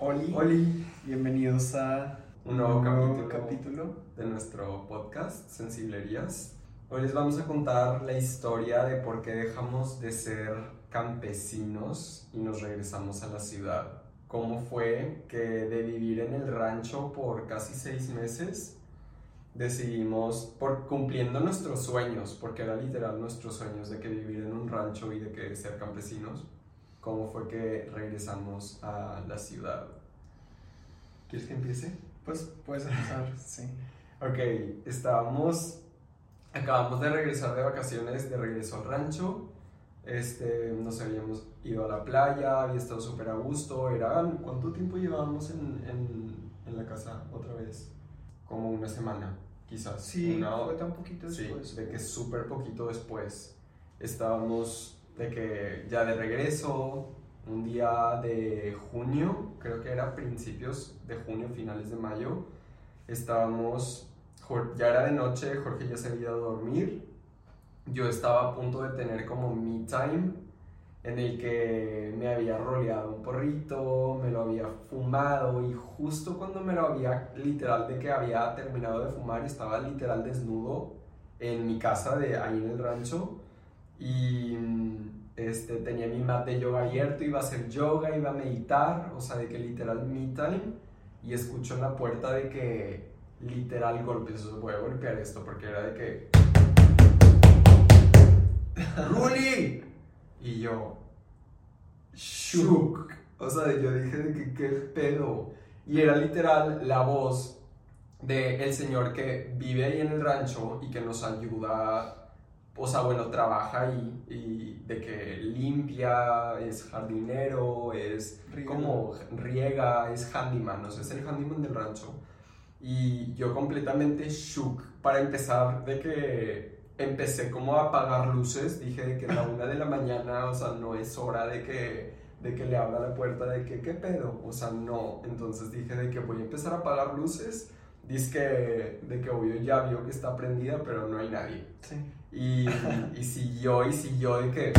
Oli. 0.00 0.32
Oli. 0.32 0.86
Bienvenidos 1.04 1.74
a 1.74 2.20
un 2.44 2.56
nuevo, 2.56 2.84
capítulo, 2.84 3.28
capítulo 3.28 3.96
de 4.16 4.26
nuestro 4.26 4.86
podcast 4.86 5.50
Sensiblerías. 5.50 6.54
Hoy 6.88 7.02
les 7.02 7.12
vamos 7.12 7.36
a 7.40 7.46
contar 7.48 8.02
la 8.02 8.16
historia 8.16 8.84
de 8.84 8.98
por 8.98 9.22
qué 9.22 9.32
dejamos 9.32 10.00
de 10.00 10.12
ser 10.12 10.54
campesinos 10.88 12.28
y 12.32 12.38
nos 12.38 12.62
regresamos 12.62 13.24
a 13.24 13.26
la 13.26 13.40
ciudad. 13.40 14.02
Cómo 14.28 14.60
fue 14.60 15.24
que 15.26 15.38
de 15.38 15.82
vivir 15.82 16.20
en 16.20 16.34
el 16.34 16.46
rancho 16.46 17.12
por 17.12 17.48
casi 17.48 17.74
seis 17.74 18.08
meses 18.10 18.76
decidimos, 19.54 20.54
por 20.60 20.86
cumpliendo 20.86 21.40
nuestros 21.40 21.82
sueños, 21.82 22.38
porque 22.40 22.62
era 22.62 22.76
literal 22.76 23.20
nuestros 23.20 23.56
sueños 23.56 23.90
de 23.90 23.98
que 23.98 24.06
vivir 24.06 24.44
en 24.44 24.52
un 24.52 24.68
rancho 24.68 25.12
y 25.12 25.18
de 25.18 25.32
que 25.32 25.56
ser 25.56 25.76
campesinos, 25.76 26.44
cómo 27.08 27.26
fue 27.26 27.48
que 27.48 27.90
regresamos 27.94 28.78
a 28.84 29.22
la 29.26 29.38
ciudad. 29.38 29.86
¿Quieres 31.26 31.48
que 31.48 31.54
empiece? 31.54 31.96
Pues 32.22 32.52
puedes 32.66 32.84
empezar, 32.86 33.32
sí. 33.38 33.62
Ok, 34.20 34.38
estábamos, 34.84 35.80
acabamos 36.52 37.00
de 37.00 37.08
regresar 37.08 37.56
de 37.56 37.62
vacaciones, 37.62 38.28
de 38.28 38.36
regreso 38.36 38.76
al 38.76 38.84
rancho. 38.84 39.48
Este, 40.04 40.70
nos 40.78 41.00
habíamos 41.00 41.46
ido 41.64 41.86
a 41.86 41.88
la 41.88 42.04
playa, 42.04 42.62
había 42.62 42.76
estado 42.76 43.00
súper 43.00 43.30
a 43.30 43.36
gusto. 43.36 43.88
Era, 43.88 44.22
¿Cuánto 44.42 44.70
tiempo 44.70 44.98
llevábamos 44.98 45.50
en, 45.50 45.82
en, 45.88 46.34
en, 46.66 46.76
la 46.76 46.84
casa 46.84 47.24
otra 47.32 47.54
vez? 47.54 47.90
Como 48.46 48.70
una 48.70 48.88
semana, 48.88 49.34
quizás. 49.66 50.04
Sí, 50.04 50.42
fue 50.66 50.74
tan 50.74 50.92
poquito 50.92 51.26
después. 51.26 51.70
Sí, 51.70 51.76
de 51.76 51.88
que 51.88 51.98
súper 51.98 52.46
poquito 52.48 52.88
después. 52.88 53.56
Estábamos 53.98 54.97
de 55.18 55.30
que 55.30 55.86
ya 55.90 56.04
de 56.04 56.14
regreso, 56.14 57.08
un 57.46 57.64
día 57.64 58.20
de 58.22 58.76
junio, 58.90 59.52
creo 59.58 59.82
que 59.82 59.90
era 59.90 60.14
principios 60.14 60.94
de 61.06 61.16
junio, 61.16 61.48
finales 61.48 61.90
de 61.90 61.96
mayo, 61.96 62.44
estábamos, 63.08 64.08
ya 64.76 64.88
era 64.88 65.04
de 65.06 65.12
noche, 65.12 65.56
Jorge 65.56 65.88
ya 65.88 65.96
se 65.96 66.08
había 66.08 66.20
ido 66.20 66.34
a 66.34 66.38
dormir, 66.38 67.04
yo 67.86 68.08
estaba 68.08 68.50
a 68.50 68.54
punto 68.54 68.82
de 68.82 68.90
tener 68.90 69.26
como 69.26 69.54
me 69.54 69.84
time, 69.86 70.32
en 71.02 71.18
el 71.18 71.38
que 71.38 72.14
me 72.18 72.34
había 72.34 72.58
roleado 72.58 73.14
un 73.14 73.22
porrito, 73.22 74.20
me 74.22 74.30
lo 74.30 74.42
había 74.42 74.66
fumado 74.90 75.62
y 75.62 75.72
justo 75.72 76.36
cuando 76.36 76.60
me 76.60 76.74
lo 76.74 76.88
había, 76.88 77.32
literal 77.34 77.88
de 77.88 77.98
que 77.98 78.10
había 78.10 78.54
terminado 78.54 79.04
de 79.04 79.10
fumar, 79.10 79.44
estaba 79.44 79.80
literal 79.80 80.22
desnudo 80.22 80.92
en 81.40 81.66
mi 81.66 81.78
casa 81.78 82.16
de 82.16 82.36
ahí 82.36 82.58
en 82.58 82.70
el 82.70 82.78
rancho 82.78 83.40
y 83.98 84.56
este, 85.38 85.76
tenía 85.76 86.08
mi 86.08 86.18
mat 86.18 86.44
de 86.44 86.58
yoga 86.58 86.82
abierto, 86.82 87.22
iba 87.22 87.38
a 87.38 87.42
hacer 87.42 87.68
yoga, 87.68 88.16
iba 88.16 88.30
a 88.30 88.32
meditar, 88.32 89.12
o 89.16 89.20
sea, 89.20 89.36
de 89.36 89.48
que 89.48 89.58
literal 89.58 90.04
me 90.04 90.34
time, 90.34 90.60
y 91.22 91.32
escucho 91.32 91.76
en 91.76 91.82
la 91.82 91.96
puerta 91.96 92.32
de 92.32 92.48
que 92.48 93.08
literal 93.40 94.04
golpes, 94.04 94.50
voy 94.60 94.74
a 94.74 94.78
golpear 94.78 95.16
esto 95.18 95.44
porque 95.44 95.66
era 95.66 95.82
de 95.82 95.94
que... 95.94 96.28
¡Ruli! 99.08 99.84
Y 100.40 100.60
yo, 100.60 100.96
shook, 102.14 103.12
o 103.38 103.48
sea, 103.48 103.72
yo 103.80 103.92
dije 103.92 104.16
de 104.16 104.32
que 104.32 104.54
qué 104.54 104.68
pedo, 104.68 105.52
y 105.86 106.00
era 106.00 106.16
literal 106.16 106.86
la 106.86 107.02
voz 107.02 107.60
de 108.22 108.64
el 108.64 108.74
señor 108.74 109.12
que 109.12 109.54
vive 109.56 109.84
ahí 109.84 110.00
en 110.00 110.08
el 110.08 110.20
rancho 110.20 110.80
y 110.82 110.90
que 110.90 111.00
nos 111.00 111.22
ayuda 111.22 112.17
o 112.78 112.86
sea, 112.86 113.00
bueno, 113.00 113.26
trabaja 113.26 113.82
ahí 113.82 114.24
y 114.28 114.82
de 114.86 115.00
que 115.00 115.36
limpia, 115.38 116.58
es 116.60 116.84
jardinero, 116.84 117.92
es 117.92 118.44
como 118.66 119.14
riega, 119.32 120.12
es 120.12 120.34
handyman, 120.34 120.84
o 120.84 120.90
sea, 120.90 121.02
es 121.02 121.10
el 121.10 121.26
handyman 121.26 121.62
del 121.62 121.74
rancho. 121.74 122.14
Y 122.80 123.34
yo 123.34 123.52
completamente 123.52 124.28
shook 124.28 124.82
para 125.02 125.20
empezar 125.20 125.84
de 125.84 125.98
que 125.98 126.78
empecé 126.98 127.50
como 127.50 127.74
a 127.76 127.88
apagar 127.88 128.28
luces, 128.28 128.80
dije 128.80 129.04
de 129.04 129.18
que 129.18 129.26
a 129.26 129.34
la 129.34 129.42
una 129.42 129.66
de 129.66 129.74
la 129.74 129.84
mañana, 129.84 130.46
o 130.46 130.54
sea, 130.54 130.72
no 130.72 130.94
es 130.94 131.18
hora 131.18 131.46
de 131.46 131.64
que, 131.64 132.14
de 132.40 132.54
que 132.54 132.64
le 132.64 132.76
abra 132.76 133.00
la 133.00 133.14
puerta, 133.14 133.46
de 133.46 133.64
que, 133.64 133.80
¿qué 133.80 133.94
pedo? 133.94 134.40
O 134.44 134.52
sea, 134.52 134.70
no, 134.70 135.22
entonces 135.24 135.72
dije 135.72 135.96
de 135.96 136.10
que 136.10 136.20
voy 136.20 136.38
a 136.38 136.44
empezar 136.44 136.72
a 136.74 136.76
apagar 136.76 137.14
luces, 137.14 137.72
dice 138.06 138.30
que, 138.32 139.06
de 139.06 139.20
que 139.20 139.30
obvio 139.30 139.56
ya 139.56 139.82
vio 139.82 140.04
que 140.04 140.10
está 140.10 140.36
prendida, 140.36 140.80
pero 140.84 141.08
no 141.08 141.18
hay 141.18 141.30
nadie. 141.30 141.66
Sí. 141.80 141.96
Y, 142.30 142.68
y 143.16 143.24
siguió 143.24 143.86
y 143.86 143.92
siguió 143.92 144.38
de 144.38 144.50
que. 144.50 144.72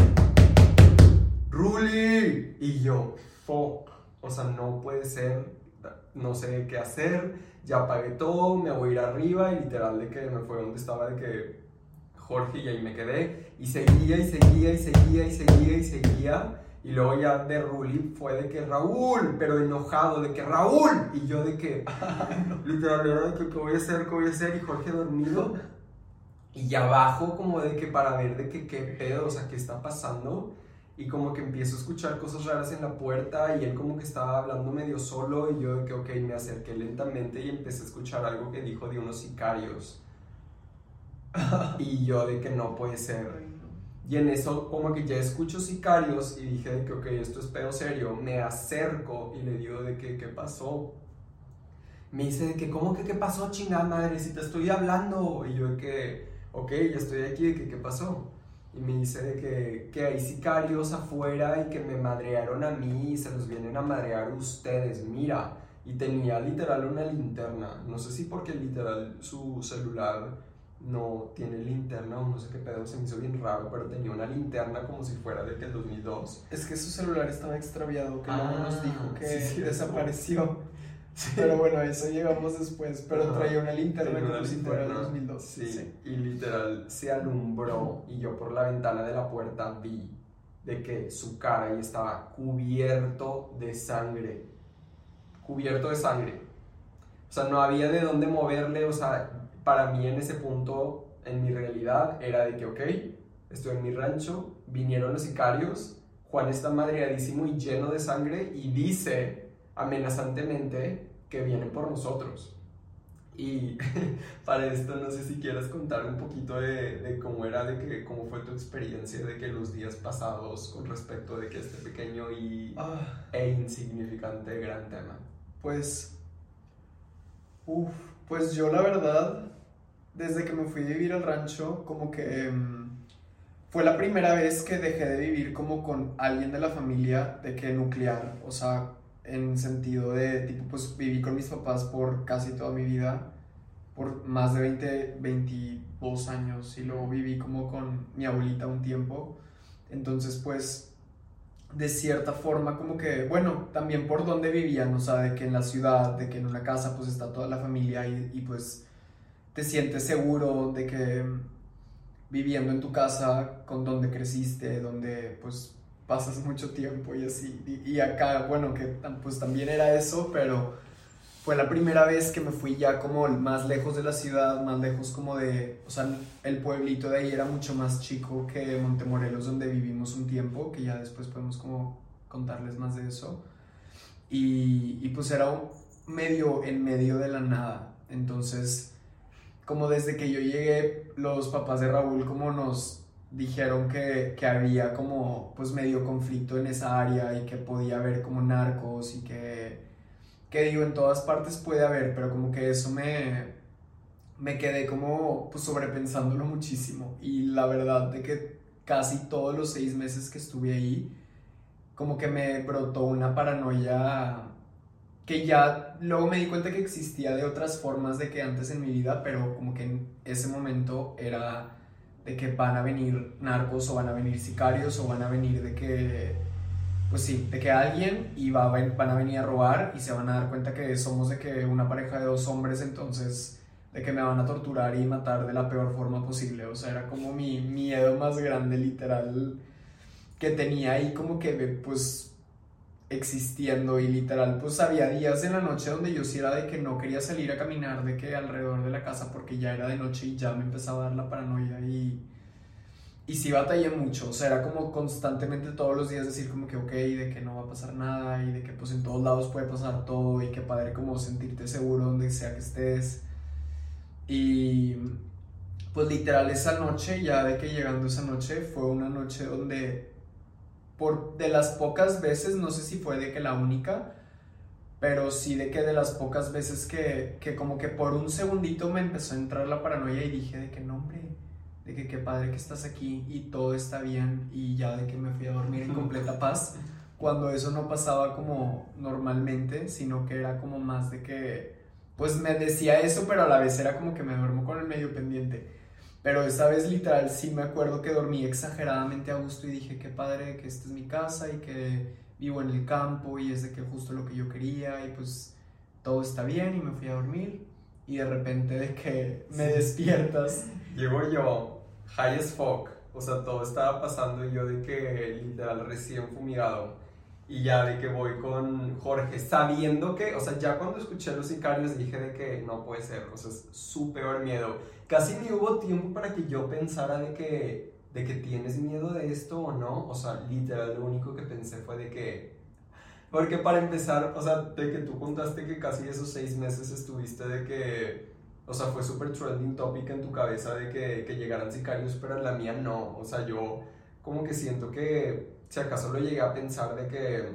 ¡Ruli! 1.50 2.56
Y 2.60 2.82
yo, 2.82 3.16
fuck. 3.46 3.90
O 4.22 4.30
sea, 4.30 4.46
no 4.46 4.82
puede 4.82 5.06
ser. 5.06 5.46
No 6.14 6.36
sé 6.36 6.68
qué 6.68 6.78
hacer. 6.78 7.36
Ya 7.66 7.78
apagué 7.78 8.12
todo, 8.12 8.56
me 8.56 8.72
voy 8.72 8.90
a 8.90 8.92
ir 8.94 9.00
arriba. 9.00 9.52
Y 9.54 9.64
literal, 9.64 10.00
de 10.00 10.10
que 10.10 10.22
me 10.30 10.40
fue 10.42 10.62
donde 10.62 10.78
estaba, 10.78 11.10
de 11.10 11.16
que 11.16 11.60
Jorge, 12.18 12.60
y 12.60 12.68
ahí 12.68 12.82
me 12.82 12.96
quedé. 12.96 13.54
Y 13.60 13.66
seguía 13.66 14.18
y 14.18 14.30
seguía 14.30 14.74
y 14.74 14.78
seguía 14.78 15.26
y 15.26 15.32
seguía 15.32 15.78
y 15.78 15.84
seguía. 15.84 16.56
Y 16.84 16.92
luego 16.92 17.20
ya 17.20 17.44
de 17.44 17.62
Ruli 17.62 18.16
fue 18.18 18.42
de 18.42 18.48
que 18.48 18.66
Raúl, 18.66 19.36
pero 19.38 19.60
enojado, 19.60 20.22
de 20.22 20.34
que 20.34 20.44
Raúl. 20.44 21.10
Y 21.14 21.28
yo 21.28 21.44
de 21.44 21.58
que, 21.58 21.84
literal, 22.66 23.36
¿qué 23.38 23.58
voy 23.58 23.74
a 23.74 23.78
hacer? 23.78 24.06
¿Qué 24.06 24.12
voy 24.12 24.28
a 24.28 24.30
hacer? 24.30 24.56
Y 24.56 24.60
Jorge 24.62 24.92
dormido. 24.92 25.56
Y 26.54 26.74
abajo 26.76 27.38
como 27.38 27.62
de 27.62 27.76
que 27.76 27.88
para 27.88 28.18
ver 28.18 28.36
de 28.36 28.50
que 28.50 28.68
qué 28.68 28.80
pedo, 28.80 29.28
o 29.28 29.30
sea, 29.30 29.48
qué 29.48 29.56
está 29.56 29.82
pasando. 29.82 30.54
Y 30.98 31.08
como 31.08 31.32
que 31.34 31.42
empiezo 31.42 31.78
a 31.78 31.80
escuchar 31.80 32.20
cosas 32.20 32.46
raras 32.46 32.74
en 32.74 32.82
la 32.82 32.98
puerta 32.98 33.56
y 33.56 33.64
él 33.64 33.74
como 33.74 33.98
que 33.98 34.04
estaba 34.04 34.40
hablando 34.40 34.72
medio 34.72 35.00
solo 35.00 35.50
y 35.50 35.62
yo 35.62 35.78
de 35.78 35.86
que, 35.86 35.94
ok, 35.94 36.10
me 36.28 36.34
acerqué 36.34 36.76
lentamente 36.76 37.40
y 37.40 37.50
empecé 37.50 37.84
a 37.84 37.86
escuchar 37.86 38.26
algo 38.26 38.52
que 38.52 38.62
dijo 38.62 38.90
de 38.90 39.00
unos 39.00 39.20
sicarios. 39.20 40.02
y 41.80 42.06
yo 42.06 42.28
de 42.28 42.40
que 42.40 42.50
no 42.50 42.76
puede 42.76 42.98
ser. 42.98 43.48
Y 44.10 44.18
en 44.18 44.28
eso 44.28 44.70
como 44.70 44.92
que 44.92 45.06
ya 45.06 45.18
escucho 45.18 45.60
sicarios 45.60 46.38
y 46.40 46.46
dije 46.46 46.72
de 46.72 46.84
que, 46.84 46.94
ok, 46.94 47.06
esto 47.08 47.40
es 47.40 47.46
pedo 47.46 47.72
serio. 47.72 48.16
Me 48.16 48.42
acerco 48.42 49.34
y 49.40 49.44
le 49.44 49.58
digo 49.60 49.84
de 49.84 49.98
que, 49.98 50.18
¿qué 50.18 50.28
pasó? 50.28 50.94
Me 52.12 52.26
dice 52.26 52.48
de 52.48 52.54
que, 52.56 52.70
¿cómo 52.72 52.96
que 52.96 53.04
qué 53.04 53.14
pasó, 53.14 53.52
chingada 53.52 53.84
madre? 53.84 54.20
Si 54.20 54.34
te 54.34 54.42
estoy 54.42 54.70
hablando. 54.70 55.46
Y 55.46 55.54
yo 55.54 55.68
de 55.68 55.78
que 55.78 56.30
ok, 56.52 56.72
ya 56.72 56.98
estoy 56.98 57.24
aquí, 57.24 57.54
¿qué, 57.54 57.68
qué 57.68 57.78
pasó? 57.78 58.32
Y 58.74 58.80
me 58.80 58.94
dice 59.00 59.24
de 59.24 59.42
que, 59.42 59.90
que 59.92 60.06
hay 60.06 60.20
sicarios 60.20 60.94
afuera 60.94 61.66
y 61.66 61.70
que 61.70 61.80
me 61.80 61.98
madrearon 61.98 62.64
a 62.64 62.72
mí 62.72 63.12
y 63.12 63.18
se 63.18 63.32
los 63.32 63.48
vienen 63.48 63.76
a 63.76 63.82
madrear 63.82 64.32
ustedes, 64.34 65.06
mira. 65.06 65.58
Y 65.86 65.94
tenía 65.94 66.40
literal 66.40 66.86
una 66.86 67.04
linterna, 67.06 67.82
no 67.88 67.98
sé 67.98 68.12
si 68.12 68.26
porque 68.26 68.54
literal 68.54 69.18
su 69.22 69.64
celular 69.64 70.38
no 70.82 71.32
tiene 71.36 71.58
linterna 71.58 72.20
o 72.20 72.28
no 72.28 72.38
sé 72.38 72.50
qué 72.52 72.60
pedo, 72.60 72.86
se 72.86 72.98
me 72.98 73.04
hizo 73.04 73.18
bien 73.18 73.42
raro, 73.42 73.70
pero 73.70 73.86
tenía 73.86 74.12
una 74.12 74.26
linterna 74.26 74.84
como 74.84 75.04
si 75.04 75.16
fuera 75.16 75.44
de 75.44 75.56
que 75.56 75.66
el 75.66 75.74
2002. 75.74 76.46
Es 76.52 76.66
que 76.66 76.78
su 76.78 76.90
celular 76.90 77.28
estaba 77.30 77.58
extraviado, 77.58 78.22
que 78.22 78.32
no 78.32 78.60
nos 78.60 78.84
dijo 78.84 79.14
que 79.18 79.26
desapareció. 79.62 80.69
Pero 81.36 81.58
bueno, 81.58 81.82
eso 81.82 82.10
llegamos 82.10 82.60
después. 82.60 83.06
Pero 83.08 83.34
traía 83.34 83.60
una 83.60 83.72
linterna 83.72 84.20
como 84.20 84.46
si 84.46 84.58
fuera 84.58 84.86
el 84.86 84.94
2002. 84.94 85.44
Sí, 85.44 85.94
y 86.04 86.10
literal 86.10 86.86
se 86.88 87.12
alumbró 87.12 88.06
y 88.08 88.20
yo 88.20 88.38
por 88.38 88.52
la 88.52 88.70
ventana 88.70 89.04
de 89.04 89.14
la 89.14 89.30
puerta 89.30 89.80
vi 89.82 90.10
de 90.64 90.84
que 90.84 91.10
su 91.10 91.40
cara 91.40 91.68
ahí 91.68 91.80
estaba 91.80 92.34
cubierto 92.36 93.56
de 93.60 93.74
sangre. 93.74 94.46
Cubierto 95.46 95.90
de 95.90 95.96
sangre. 95.96 96.42
O 97.30 97.32
sea, 97.32 97.46
no 97.46 97.62
había 97.62 97.92
de 97.92 98.02
dónde 98.02 98.28
moverle. 98.28 98.86
O 98.86 98.94
sea, 98.94 99.50
para 99.64 99.92
mí 99.92 100.08
en 100.08 100.16
ese 100.16 100.36
punto, 100.36 101.08
en 101.26 101.44
mi 101.44 101.52
realidad, 101.52 102.22
era 102.22 102.46
de 102.46 102.56
que, 102.56 102.66
ok, 102.66 102.80
estoy 103.50 103.78
en 103.78 103.84
mi 103.84 103.94
rancho, 103.94 104.58
vinieron 104.68 105.14
los 105.14 105.24
sicarios, 105.24 105.98
Juan 106.30 106.50
está 106.50 106.70
madreadísimo 106.70 107.46
y 107.48 107.58
lleno 107.58 107.88
de 107.92 108.00
sangre 108.00 108.52
y 108.54 108.72
dice 108.72 109.50
amenazantemente 109.76 111.09
que 111.30 111.42
vienen 111.44 111.70
por 111.70 111.90
nosotros. 111.90 112.56
Y 113.40 113.78
para 114.46 114.66
esto 114.66 114.96
no 114.98 115.10
sé 115.10 115.24
si 115.24 115.36
quieres 115.36 115.68
contar 115.68 116.06
un 116.06 116.18
poquito 116.18 116.60
de, 116.60 116.98
de, 116.98 117.18
cómo 117.20 117.46
era, 117.46 117.64
de 117.64 117.78
que, 117.80 118.04
cómo 118.04 118.26
fue 118.26 118.40
tu 118.42 118.52
experiencia 118.52 119.26
de 119.26 119.38
que 119.38 119.48
los 119.48 119.74
días 119.74 119.96
pasados 119.96 120.74
con 120.76 120.86
respecto 120.90 121.38
de 121.38 121.48
que 121.48 121.60
este 121.60 121.78
pequeño 121.78 122.30
y, 122.32 122.74
ah. 122.76 123.24
e 123.32 123.52
insignificante 123.52 124.60
gran 124.60 124.90
tema. 124.90 125.18
Pues, 125.62 126.18
uff, 127.66 127.90
pues 128.28 128.54
yo 128.56 128.70
la 128.72 128.82
verdad, 128.82 129.46
desde 130.14 130.44
que 130.44 130.52
me 130.52 130.66
fui 130.66 130.84
a 130.84 130.88
vivir 130.88 131.14
al 131.14 131.24
rancho, 131.24 131.86
como 131.86 132.12
que 132.12 132.48
em, 132.48 132.90
fue 133.70 133.86
la 133.86 133.96
primera 133.96 134.34
vez 134.34 134.64
que 134.64 134.80
dejé 134.80 135.06
de 135.06 135.18
vivir 135.18 135.54
como 135.54 135.82
con 135.82 136.14
alguien 136.18 136.52
de 136.52 136.60
la 136.60 136.72
familia, 136.72 137.40
de 137.42 137.56
que 137.56 137.72
nuclear, 137.72 138.36
o 138.46 138.52
sea, 138.52 138.99
en 139.24 139.58
sentido 139.58 140.14
de, 140.14 140.42
tipo, 140.42 140.66
pues 140.70 140.96
viví 140.98 141.22
con 141.22 141.36
mis 141.36 141.48
papás 141.48 141.86
por 141.86 142.26
casi 142.26 142.54
toda 142.54 142.72
mi 142.72 142.84
vida, 142.84 143.34
por 143.96 144.26
más 144.26 144.54
de 144.54 144.62
20, 144.62 145.18
22 145.20 146.30
años 146.30 146.78
y 146.78 146.84
luego 146.84 147.08
viví 147.08 147.38
como 147.38 147.70
con 147.70 148.08
mi 148.16 148.26
abuelita 148.26 148.68
un 148.68 148.82
tiempo. 148.82 149.38
Entonces, 149.90 150.42
pues, 150.44 150.94
de 151.74 151.90
cierta 151.90 152.34
forma 152.34 152.78
como 152.78 152.98
que, 152.98 153.26
bueno, 153.26 153.70
también 153.74 154.08
por 154.08 154.26
donde 154.26 154.52
vivían, 154.52 154.94
o 154.94 155.00
sea, 155.00 155.36
que 155.36 155.46
en 155.46 155.54
la 155.54 155.62
ciudad, 155.62 156.18
de 156.18 156.30
que 156.30 156.38
en 156.38 156.48
una 156.48 156.64
casa 156.64 156.98
pues 156.98 157.10
está 157.10 157.32
toda 157.32 157.48
la 157.48 157.58
familia 157.58 158.08
y, 158.08 158.32
y 158.34 158.42
pues 158.42 158.86
te 159.54 159.64
sientes 159.64 160.04
seguro 160.04 160.72
de 160.74 160.86
que 160.88 161.26
viviendo 162.30 162.72
en 162.72 162.80
tu 162.80 162.92
casa 162.92 163.64
con 163.66 163.84
donde 163.84 164.10
creciste, 164.10 164.80
donde 164.80 165.38
pues 165.42 165.76
pasas 166.10 166.44
mucho 166.44 166.72
tiempo 166.72 167.14
y 167.14 167.24
así. 167.24 167.62
Y, 167.86 168.00
acá, 168.00 168.48
bueno, 168.50 168.74
que 168.74 168.86
pues 169.22 169.38
también 169.38 169.70
era 169.70 169.94
eso, 169.94 170.32
pero 170.34 170.74
fue 171.46 171.56
la 171.56 171.70
primera 171.70 172.04
vez 172.06 172.32
que 172.32 172.42
me 172.42 172.52
fui 172.52 172.76
ya 172.78 173.00
como 173.00 173.28
más 173.28 173.68
lejos 173.68 173.96
de 173.96 174.02
la 174.02 174.12
ciudad, 174.12 174.62
más 174.66 174.80
lejos 174.80 175.12
como 175.12 175.38
de, 175.38 175.80
o 175.86 175.90
sea, 175.92 176.10
el 176.44 176.58
pueblito 176.58 177.12
de 177.12 177.20
ahí 177.20 177.32
era 177.32 177.46
mucho 177.46 177.76
más 177.76 178.02
chico 178.02 178.48
que 178.48 178.78
Montemorelos 178.82 179.46
donde 179.46 179.68
vivimos 179.68 180.16
un 180.16 180.26
tiempo, 180.26 180.72
que 180.72 180.82
ya 180.82 180.98
después 180.98 181.28
podemos 181.28 181.58
como 181.58 182.00
contarles 182.28 182.80
más 182.80 182.96
de 182.96 183.08
eso. 183.08 183.44
Y, 184.32 184.98
y 185.04 185.10
pues 185.10 185.30
era 185.30 185.62
medio 186.08 186.64
en 186.64 186.84
medio 186.84 187.20
de 187.20 187.28
la 187.28 187.40
nada. 187.40 187.94
Entonces, 188.10 188.94
como 189.64 189.88
desde 189.90 190.18
que 190.18 190.32
yo 190.32 190.40
llegué, 190.40 191.12
los 191.18 191.50
papás 191.50 191.82
de 191.82 191.92
Raúl 191.92 192.26
como 192.26 192.52
nos 192.52 193.04
dijeron 193.32 193.90
que, 193.90 194.36
que, 194.38 194.46
había 194.46 194.94
como 194.94 195.54
pues 195.56 195.72
medio 195.72 196.04
conflicto 196.04 196.58
en 196.58 196.68
esa 196.68 197.00
área 197.00 197.38
y 197.40 197.46
que 197.46 197.58
podía 197.58 197.98
haber 197.98 198.22
como 198.22 198.42
narcos 198.42 199.16
y 199.16 199.22
que, 199.22 199.80
que 200.50 200.64
digo, 200.64 200.84
en 200.84 200.94
todas 200.94 201.22
partes 201.22 201.58
puede 201.58 201.86
haber, 201.86 202.16
pero 202.16 202.30
como 202.32 202.52
que 202.52 202.70
eso 202.70 202.90
me, 202.90 203.54
me 204.40 204.58
quedé 204.58 204.86
como 204.86 205.50
pues 205.52 205.64
sobrepensándolo 205.64 206.46
muchísimo. 206.46 207.18
Y 207.22 207.44
la 207.48 207.66
verdad 207.68 208.10
de 208.12 208.22
que 208.22 208.60
casi 208.86 209.30
todos 209.30 209.56
los 209.56 209.74
seis 209.74 209.96
meses 209.96 210.30
que 210.30 210.40
estuve 210.40 210.74
ahí, 210.74 211.16
como 211.96 212.18
que 212.18 212.28
me 212.28 212.64
brotó 212.64 213.04
una 213.04 213.36
paranoia 213.36 214.44
que 215.26 215.46
ya 215.46 215.96
luego 216.02 216.28
me 216.28 216.38
di 216.38 216.48
cuenta 216.48 216.72
que 216.72 216.80
existía 216.80 217.36
de 217.36 217.44
otras 217.44 217.80
formas 217.80 218.18
de 218.18 218.32
que 218.32 218.42
antes 218.42 218.72
en 218.72 218.82
mi 218.82 218.92
vida, 218.92 219.22
pero 219.22 219.54
como 219.54 219.76
que 219.76 219.84
en 219.84 220.08
ese 220.26 220.48
momento 220.48 221.16
era 221.20 221.79
de 222.30 222.38
que 222.38 222.52
van 222.52 222.78
a 222.78 222.82
venir 222.82 223.36
narcos 223.42 223.90
o 223.90 223.96
van 223.96 224.08
a 224.08 224.14
venir 224.14 224.40
sicarios 224.40 225.00
o 225.00 225.08
van 225.08 225.24
a 225.24 225.30
venir 225.30 225.64
de 225.64 225.74
que, 225.74 226.36
pues 227.10 227.24
sí, 227.24 227.48
de 227.50 227.60
que 227.60 227.72
alguien 227.72 228.32
y 228.36 228.52
va, 228.52 228.68
van 228.68 229.10
a 229.10 229.16
venir 229.16 229.40
a 229.40 229.44
robar 229.44 229.94
y 229.96 230.00
se 230.00 230.12
van 230.12 230.30
a 230.30 230.40
dar 230.40 230.50
cuenta 230.50 230.74
que 230.74 230.96
somos 230.96 231.30
de 231.30 231.40
que 231.40 231.66
una 231.66 231.90
pareja 231.90 232.20
de 232.20 232.26
dos 232.26 232.48
hombres, 232.48 232.82
entonces 232.82 233.60
de 233.94 234.04
que 234.04 234.12
me 234.12 234.22
van 234.22 234.40
a 234.40 234.46
torturar 234.46 234.96
y 234.96 235.06
matar 235.06 235.48
de 235.48 235.54
la 235.54 235.68
peor 235.68 235.96
forma 235.96 236.24
posible. 236.24 236.66
O 236.66 236.76
sea, 236.76 236.92
era 236.92 237.08
como 237.08 237.34
mi 237.34 237.60
miedo 237.62 238.16
más 238.18 238.38
grande, 238.38 238.78
literal, 238.78 239.58
que 240.38 240.52
tenía 240.52 240.94
ahí 240.94 241.14
como 241.14 241.40
que, 241.40 241.54
pues, 241.84 242.29
existiendo 243.10 244.00
y 244.00 244.08
literal 244.08 244.60
pues 244.62 244.80
había 244.80 245.10
días 245.10 245.44
en 245.44 245.54
la 245.54 245.62
noche 245.62 245.90
donde 245.90 246.14
yo 246.14 246.24
sí 246.24 246.40
era 246.40 246.54
de 246.56 246.68
que 246.68 246.78
no 246.80 246.98
quería 246.98 247.22
salir 247.22 247.52
a 247.52 247.58
caminar 247.58 248.04
de 248.06 248.16
que 248.16 248.36
alrededor 248.36 248.84
de 248.84 248.92
la 248.92 249.04
casa 249.04 249.34
porque 249.34 249.58
ya 249.58 249.74
era 249.74 249.88
de 249.88 249.98
noche 249.98 250.28
y 250.28 250.36
ya 250.38 250.54
me 250.54 250.64
empezaba 250.64 251.06
a 251.06 251.10
dar 251.10 251.16
la 251.16 251.30
paranoia 251.30 251.80
y 251.80 252.22
y 253.30 253.36
sí 253.36 253.52
batallé 253.52 253.92
mucho, 253.92 254.32
o 254.32 254.34
sea, 254.34 254.48
era 254.48 254.64
como 254.64 254.92
constantemente 254.92 255.70
todos 255.74 255.96
los 255.96 256.10
días 256.10 256.26
decir 256.26 256.50
como 256.50 256.66
que 256.66 256.78
ok, 256.78 256.92
de 256.92 257.32
que 257.32 257.42
no 257.42 257.58
va 257.58 257.62
a 257.62 257.68
pasar 257.68 257.94
nada 257.94 258.42
y 258.44 258.52
de 258.52 258.64
que 258.64 258.74
pues 258.74 258.90
en 258.92 259.04
todos 259.04 259.22
lados 259.22 259.50
puede 259.50 259.68
pasar 259.68 260.04
todo 260.04 260.42
y 260.42 260.48
que 260.52 260.62
padre 260.62 260.94
como 260.94 261.20
sentirte 261.20 261.68
seguro 261.68 262.06
donde 262.06 262.32
sea 262.32 262.54
que 262.54 262.60
estés. 262.60 263.22
Y 264.28 264.96
pues 265.94 266.08
literal 266.08 266.50
esa 266.50 266.80
noche, 266.80 267.22
ya 267.22 267.44
de 267.44 267.58
que 267.58 267.70
llegando 267.70 268.08
esa 268.08 268.24
noche 268.24 268.62
fue 268.62 268.86
una 268.88 269.10
noche 269.10 269.46
donde 269.46 270.12
por 271.00 271.38
de 271.38 271.48
las 271.48 271.70
pocas 271.70 272.22
veces, 272.22 272.56
no 272.56 272.70
sé 272.70 272.84
si 272.84 273.00
fue 273.00 273.18
de 273.18 273.34
que 273.34 273.40
la 273.40 273.54
única, 273.54 274.14
pero 275.00 275.32
sí 275.32 275.56
de 275.56 275.72
que 275.72 275.82
de 275.82 275.94
las 275.94 276.12
pocas 276.12 276.52
veces 276.52 276.86
que, 276.86 277.38
que 277.40 277.56
como 277.56 277.78
que 277.78 277.88
por 277.88 278.14
un 278.14 278.30
segundito 278.30 278.90
me 278.90 279.00
empezó 279.00 279.34
a 279.34 279.38
entrar 279.38 279.66
la 279.68 279.82
paranoia 279.82 280.24
y 280.26 280.30
dije 280.30 280.58
de 280.58 280.70
que 280.70 280.82
no, 280.82 280.98
hombre, 280.98 281.22
de 281.86 281.96
que 281.96 282.08
qué 282.08 282.18
padre 282.18 282.52
que 282.52 282.58
estás 282.58 282.84
aquí 282.84 283.26
y 283.30 283.50
todo 283.50 283.74
está 283.74 284.02
bien 284.02 284.50
y 284.52 284.76
ya 284.76 284.98
de 284.98 285.08
que 285.08 285.18
me 285.18 285.32
fui 285.32 285.48
a 285.48 285.54
dormir 285.54 285.84
en 285.84 285.94
completa 285.94 286.38
paz, 286.38 286.76
cuando 287.18 287.50
eso 287.50 287.72
no 287.72 287.88
pasaba 287.88 288.36
como 288.36 288.94
normalmente, 288.98 289.88
sino 289.88 290.26
que 290.26 290.36
era 290.36 290.58
como 290.58 290.80
más 290.80 291.12
de 291.12 291.24
que, 291.24 291.76
pues 292.18 292.36
me 292.38 292.54
decía 292.54 293.00
eso, 293.00 293.26
pero 293.28 293.44
a 293.44 293.48
la 293.48 293.60
vez 293.60 293.80
era 293.80 293.98
como 293.98 294.14
que 294.14 294.24
me 294.24 294.36
duermo 294.36 294.66
con 294.66 294.80
el 294.80 294.86
medio 294.86 295.14
pendiente. 295.14 295.80
Pero 296.22 296.44
esa 296.44 296.68
vez 296.68 296.90
literal 296.90 297.30
sí 297.30 297.52
me 297.52 297.62
acuerdo 297.62 298.02
que 298.02 298.12
dormí 298.12 298.46
exageradamente 298.46 299.32
a 299.32 299.36
gusto 299.36 299.68
y 299.68 299.72
dije, 299.72 299.98
qué 299.98 300.10
padre 300.10 300.58
que 300.58 300.68
esta 300.68 300.88
es 300.88 300.92
mi 300.92 301.08
casa 301.08 301.50
y 301.50 301.60
que 301.60 302.14
vivo 302.38 302.62
en 302.62 302.72
el 302.72 302.86
campo 302.86 303.40
y 303.40 303.52
es 303.52 303.64
de 303.64 303.72
que 303.72 303.82
justo 303.82 304.14
lo 304.14 304.26
que 304.26 304.36
yo 304.36 304.50
quería 304.50 305.06
y 305.06 305.12
pues 305.12 305.56
todo 306.04 306.22
está 306.22 306.44
bien 306.44 306.76
y 306.76 306.82
me 306.82 306.92
fui 306.92 307.08
a 307.08 307.16
dormir 307.16 307.66
y 308.06 308.18
de 308.18 308.26
repente 308.26 308.80
de 308.80 308.96
que 308.96 309.48
me 309.52 309.68
despiertas. 309.68 310.68
Llego 310.96 311.30
yo, 311.32 311.82
high 312.08 312.38
as 312.38 312.52
fuck, 312.52 312.90
o 313.14 313.22
sea, 313.22 313.44
todo 313.44 313.64
estaba 313.64 314.02
pasando 314.02 314.46
y 314.46 314.52
yo 314.52 314.66
de 314.66 314.82
que 314.82 315.42
literal 315.44 315.86
recién 315.86 316.28
fumigado 316.30 316.98
y 317.50 317.64
ya 317.64 317.84
de 317.84 318.00
que 318.00 318.08
voy 318.08 318.38
con 318.40 319.00
Jorge, 319.00 319.40
sabiendo 319.40 320.16
que, 320.16 320.36
o 320.36 320.40
sea, 320.40 320.60
ya 320.60 320.78
cuando 320.78 321.00
escuché 321.00 321.36
los 321.36 321.48
sicarios 321.48 321.98
dije 321.98 322.20
de 322.20 322.32
que 322.32 322.62
no 322.62 322.86
puede 322.86 323.02
ser, 323.02 323.24
o 323.34 323.36
sea, 323.36 323.50
es 323.50 323.66
su 323.72 324.14
peor 324.14 324.44
miedo. 324.44 324.78
Casi 325.08 325.36
ni 325.38 325.52
hubo 325.52 325.80
tiempo 325.80 326.14
para 326.14 326.36
que 326.36 326.46
yo 326.48 326.70
pensara 326.70 327.18
de 327.20 327.34
que, 327.34 327.96
de 328.14 328.24
que 328.24 328.36
tienes 328.36 328.78
miedo 328.78 329.10
de 329.10 329.32
esto 329.32 329.62
o 329.62 329.72
no, 329.72 330.08
o 330.08 330.14
sea, 330.14 330.42
literal 330.48 330.94
lo 330.94 331.06
único 331.08 331.36
que 331.36 331.42
pensé 331.42 331.78
fue 331.78 331.98
de 331.98 332.12
que, 332.12 332.60
porque 333.32 333.58
para 333.58 333.80
empezar, 333.80 334.32
o 334.38 334.42
sea, 334.44 334.62
de 334.62 334.92
que 334.92 335.00
tú 335.00 335.18
contaste 335.18 335.66
que 335.66 335.80
casi 335.80 336.08
esos 336.08 336.30
seis 336.30 336.56
meses 336.56 336.92
estuviste 336.92 337.48
de 337.48 337.64
que, 337.64 338.30
o 338.68 338.76
sea, 338.76 338.88
fue 338.88 339.02
súper 339.02 339.34
trending 339.34 339.76
topic 339.76 340.08
en 340.12 340.22
tu 340.22 340.32
cabeza 340.32 340.76
de 340.76 340.92
que, 340.92 341.26
que 341.26 341.36
llegaran 341.36 341.72
sicarios, 341.72 342.16
pero 342.22 342.38
en 342.38 342.44
la 342.44 342.52
mía 342.52 342.74
no, 342.74 343.18
o 343.18 343.26
sea, 343.26 343.44
yo 343.48 343.82
como 344.22 344.44
que 344.44 344.54
siento 344.54 344.92
que 344.92 345.59
si 345.70 345.80
acaso 345.80 346.12
lo 346.12 346.20
llegué 346.20 346.42
a 346.42 346.54
pensar 346.54 346.96
de 346.96 347.08
que 347.08 347.50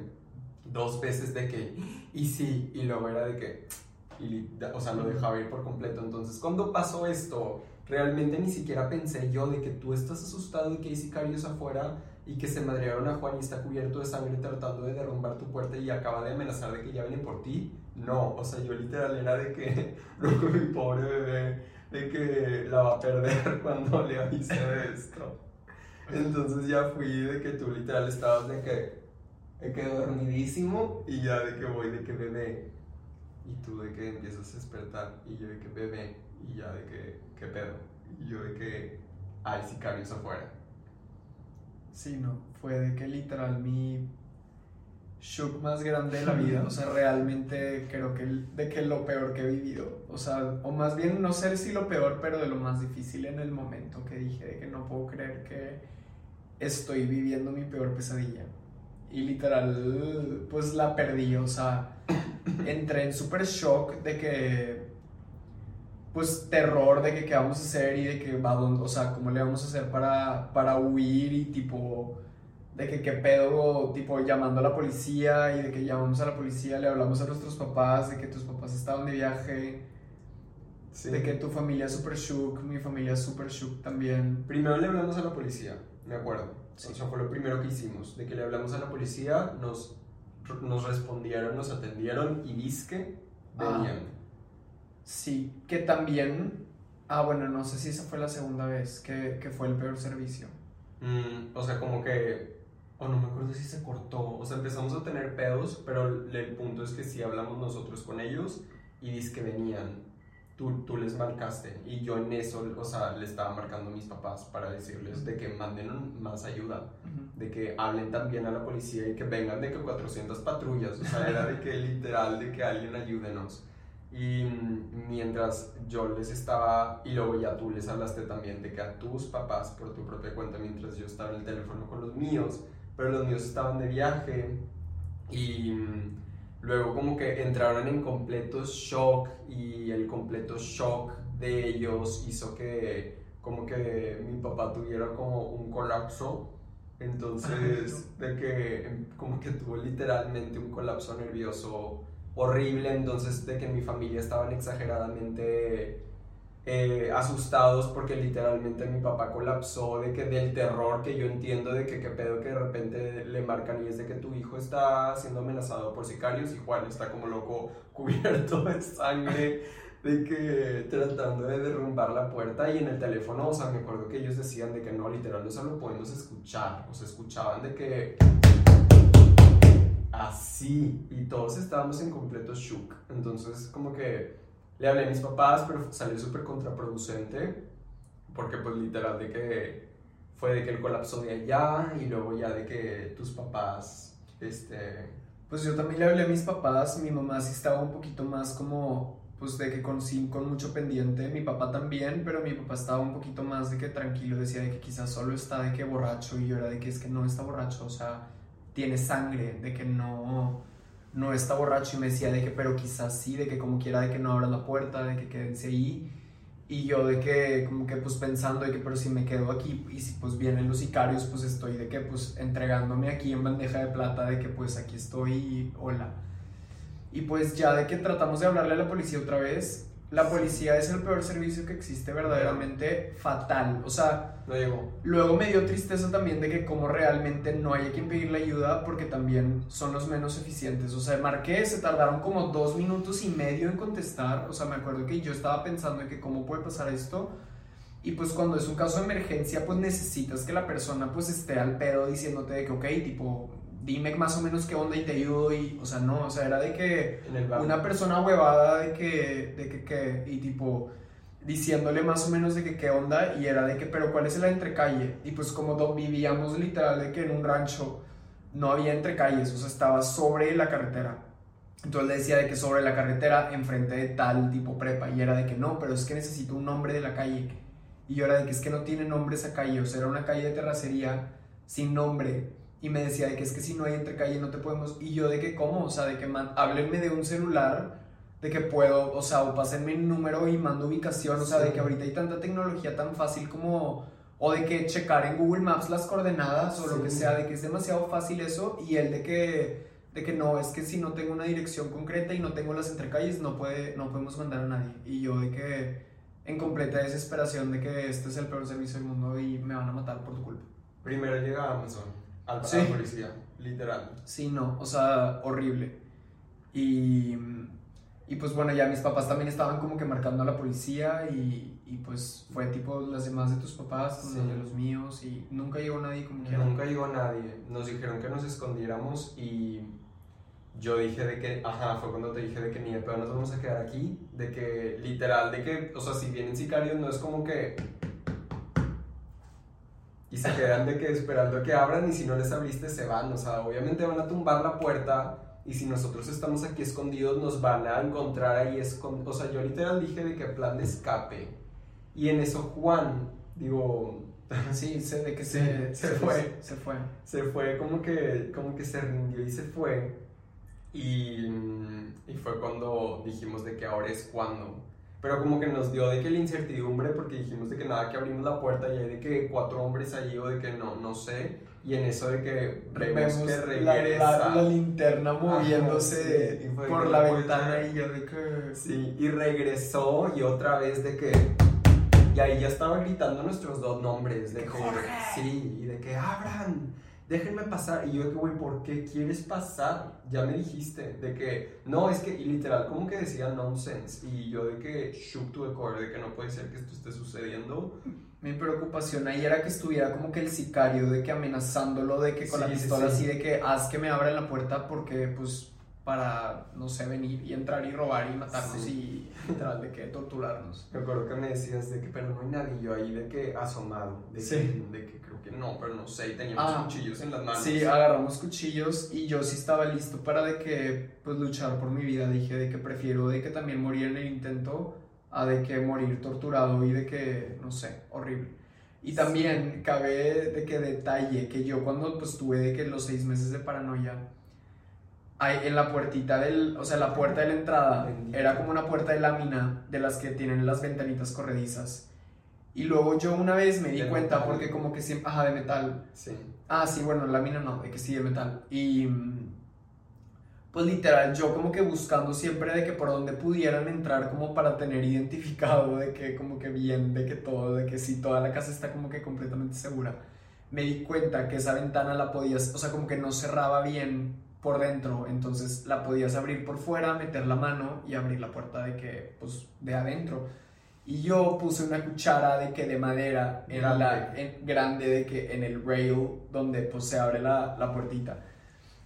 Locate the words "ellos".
108.21-108.63, 141.69-142.25, 174.19-174.37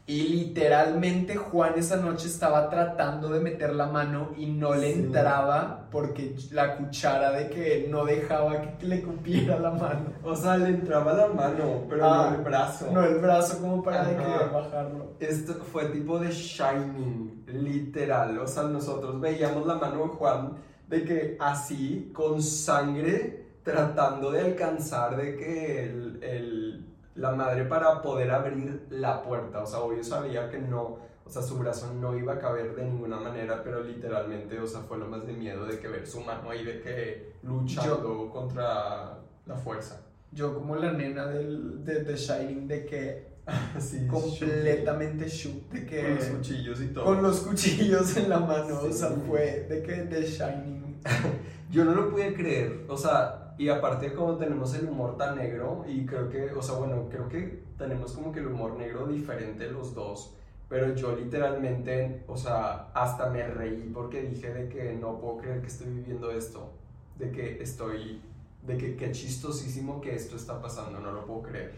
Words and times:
Y 0.07 0.23
literalmente 0.29 1.37
Juan 1.37 1.75
esa 1.77 1.97
noche 1.97 2.29
estaba 2.29 2.71
tratando 2.71 3.29
de 3.29 3.41
meter 3.41 3.75
la 3.75 3.89
mano 3.89 4.31
y 4.39 4.47
no 4.47 4.75
le 4.75 4.95
Sí. 4.95 5.01
entraba 5.01 5.87
porque 5.91 6.35
la 6.53 6.77
cuchara 6.79 7.33
de 7.33 7.51
que 7.51 7.89
no 7.91 8.07
dejaba 8.07 8.63
que 8.79 8.87
le 8.87 9.03
cupiera 9.03 9.59
la 9.59 9.71
mano. 9.71 10.13
O 10.23 10.35
sea, 10.35 10.57
le 10.57 10.69
entraba 10.71 11.13
la 11.13 11.27
mano, 11.27 11.83
pero 11.91 12.07
Ah, 12.07 12.29
no 12.31 12.37
el 12.39 12.43
brazo. 12.43 12.89
No 12.91 13.05
el 13.05 13.19
brazo 13.19 13.61
como 13.61 13.83
para 13.83 14.05
de 14.05 14.17
que 14.17 14.23
bajarlo. 14.55 15.13
Esto 15.21 15.55
fue 15.71 15.85
tipo 15.87 16.19
de 16.19 16.31
Shining, 16.31 17.45
literal. 17.49 18.39
O 18.39 18.47
sea, 18.47 18.63
nosotros 18.63 19.21
veíamos 19.21 19.67
la 19.67 19.75
mano 19.75 20.05
de 20.05 20.09
Juan 20.09 20.53
de 20.89 21.05
que 21.05 21.37
así, 21.41 22.11
con 22.15 22.43
sangre, 22.43 23.47
tratando 23.63 24.31
de 24.31 24.41
alcanzar 24.41 25.17
de 25.17 25.37
que 25.37 25.85
el, 25.85 26.23
el- 26.23 26.85
la 27.15 27.33
madre 27.33 27.65
para 27.65 28.01
poder 28.01 28.31
abrir 28.31 28.87
la 28.91 29.23
puerta. 29.23 29.63
O 29.63 29.67
sea, 29.67 29.81
obvio 29.81 30.05
sabía 30.05 30.49
que 30.49 30.59
no, 30.59 30.99
o 31.25 31.29
sea, 31.29 31.43
su 31.43 31.59
brazo 31.59 31.93
no 31.93 32.17
iba 32.17 32.35
a 32.35 32.39
caber 32.39 32.77
de 32.77 32.85
ninguna 32.85 33.19
manera, 33.19 33.61
pero 33.65 33.83
literalmente, 33.83 34.59
o 34.61 34.67
sea, 34.69 34.83
fue 34.83 34.99
lo 34.99 35.07
más 35.09 35.27
de 35.27 35.33
miedo 35.33 35.67
de 35.67 35.81
que 35.81 35.89
ver 35.89 36.07
su 36.07 36.21
mano 36.21 36.49
ahí 36.51 36.65
de 36.65 36.81
que 36.81 37.33
luchando 37.43 38.31
contra 38.31 39.19
la 39.47 39.57
fuerza. 39.57 40.01
Yo 40.31 40.55
como 40.55 40.77
la 40.77 40.93
nena 40.93 41.27
del, 41.27 41.85
de 41.85 42.05
The 42.05 42.15
Shining 42.17 42.69
de 42.69 42.87
que 42.87 43.29
Así, 43.77 44.07
completamente 44.07 45.27
shook, 45.29 45.71
de 45.71 45.87
que... 45.87 46.03
con 46.03 46.15
los 46.17 46.25
cuchillos 46.27 46.81
y 46.83 46.87
todo. 46.89 47.05
con 47.05 47.23
los 47.23 47.41
cuchillos 47.41 48.17
en 48.17 48.29
la 48.29 48.39
mano, 48.41 48.81
o 48.83 48.93
sea, 48.93 49.09
Sí. 49.09 49.15
fue 49.27 49.67
de 49.69 49.83
que 49.83 49.93
The 50.03 50.23
Shining. 50.23 50.78
Yo 51.71 51.85
no 51.85 51.93
lo 51.95 52.11
pude 52.11 52.35
creer, 52.35 52.85
o 52.89 52.97
sea, 52.97 53.55
y 53.59 53.69
aparte 53.69 54.15
como 54.15 54.37
tenemos 54.37 54.75
el 54.75 54.89
humor 54.89 55.17
tan 55.17 55.37
negro, 55.37 55.85
y 55.87 56.07
creo 56.07 56.29
que, 56.29 56.51
o 56.53 56.63
sea, 56.63 56.77
bueno, 56.77 57.09
creo 57.11 57.29
que 57.29 57.63
tenemos 57.77 58.13
como 58.13 58.33
que 58.33 58.41
el 58.41 58.47
humor 58.49 58.75
negro 58.77 59.07
diferente 59.07 59.71
los 59.71 59.95
dos, 59.95 60.35
pero 60.69 60.95
yo 60.95 61.15
literalmente, 61.17 62.25
o 62.27 62.37
sea, 62.37 62.91
hasta 62.95 63.29
me 63.31 63.47
reí 63.47 63.91
porque 63.93 64.23
dije 64.23 64.53
de 64.53 64.69
que 64.69 64.93
no 64.95 65.19
puedo 65.21 65.39
creer 65.39 65.61
que 65.61 65.67
estoy 65.67 65.89
viviendo 65.89 66.31
esto, 66.31 66.73
de 67.19 67.31
que 67.31 67.63
estoy, 67.63 68.23
de 68.67 68.77
que 68.79 68.97
qué 68.97 69.13
chistosísimo 69.13 70.01
que 70.01 70.15
esto 70.15 70.37
está 70.37 70.61
pasando, 70.63 71.01
no 71.01 71.13
lo 71.13 71.27
puedo 71.27 71.43
creer. 71.43 71.75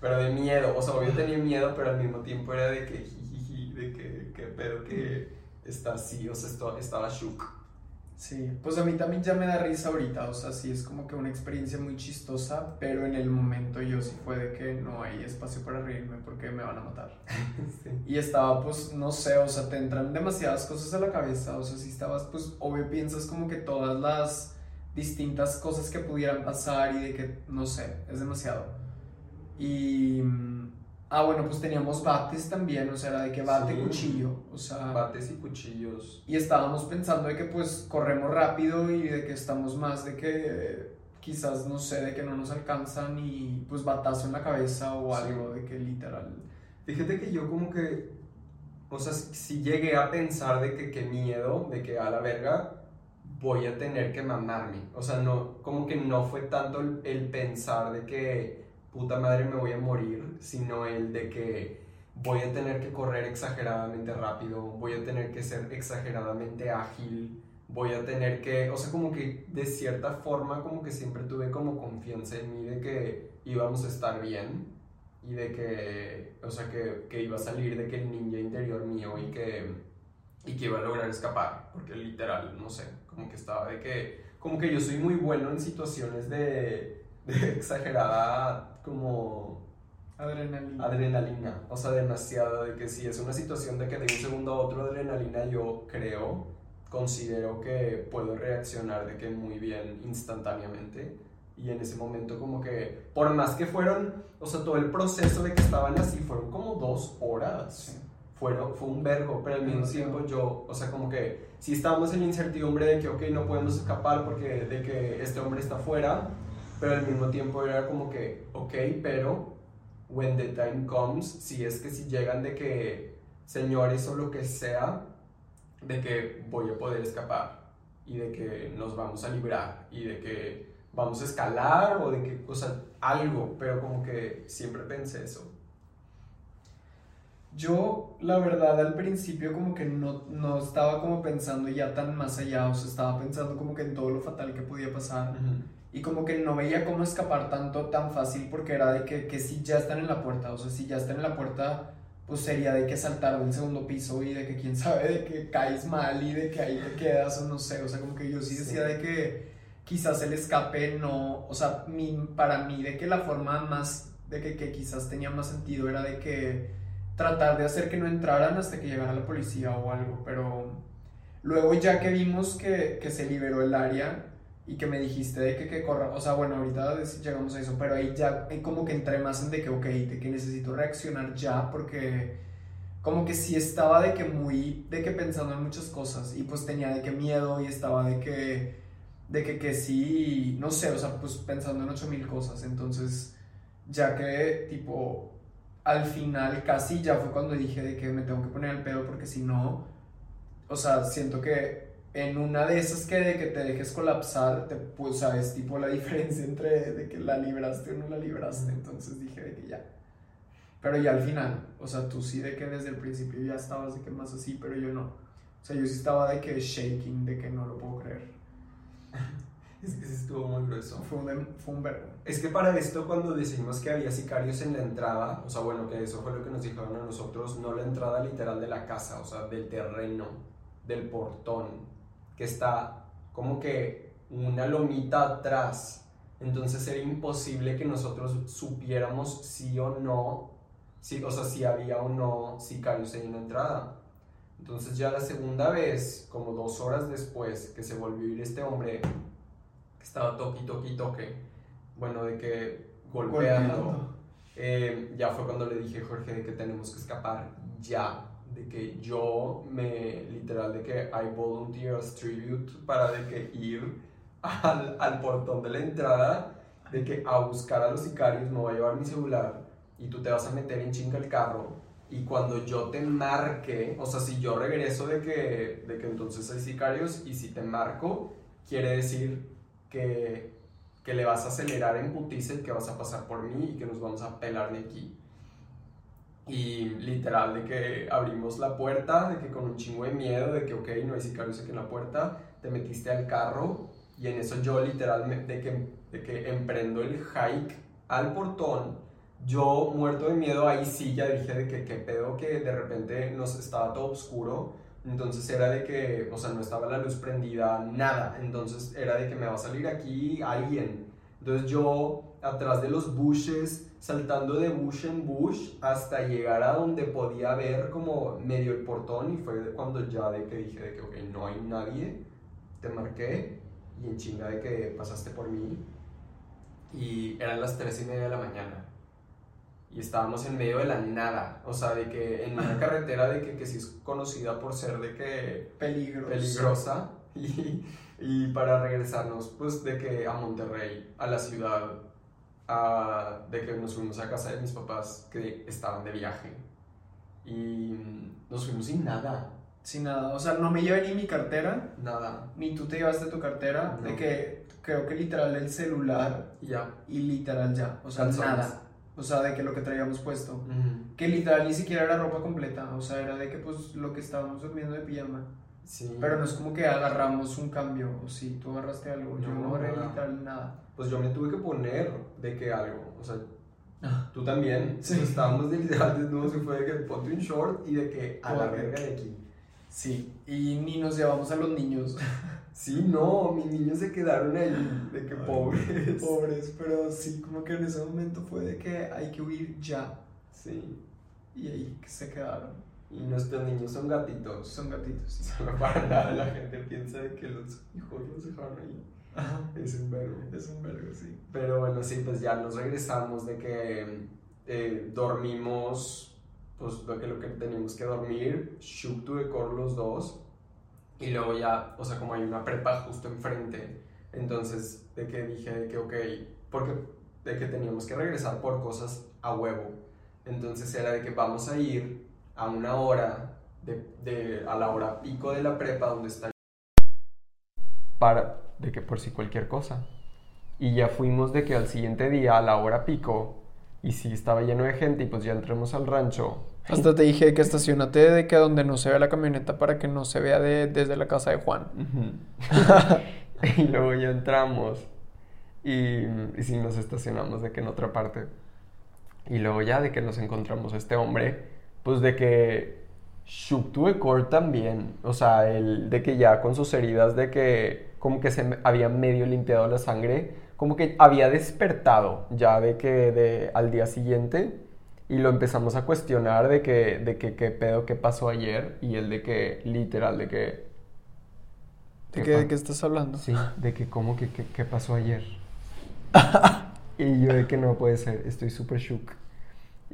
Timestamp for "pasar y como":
144.92-146.24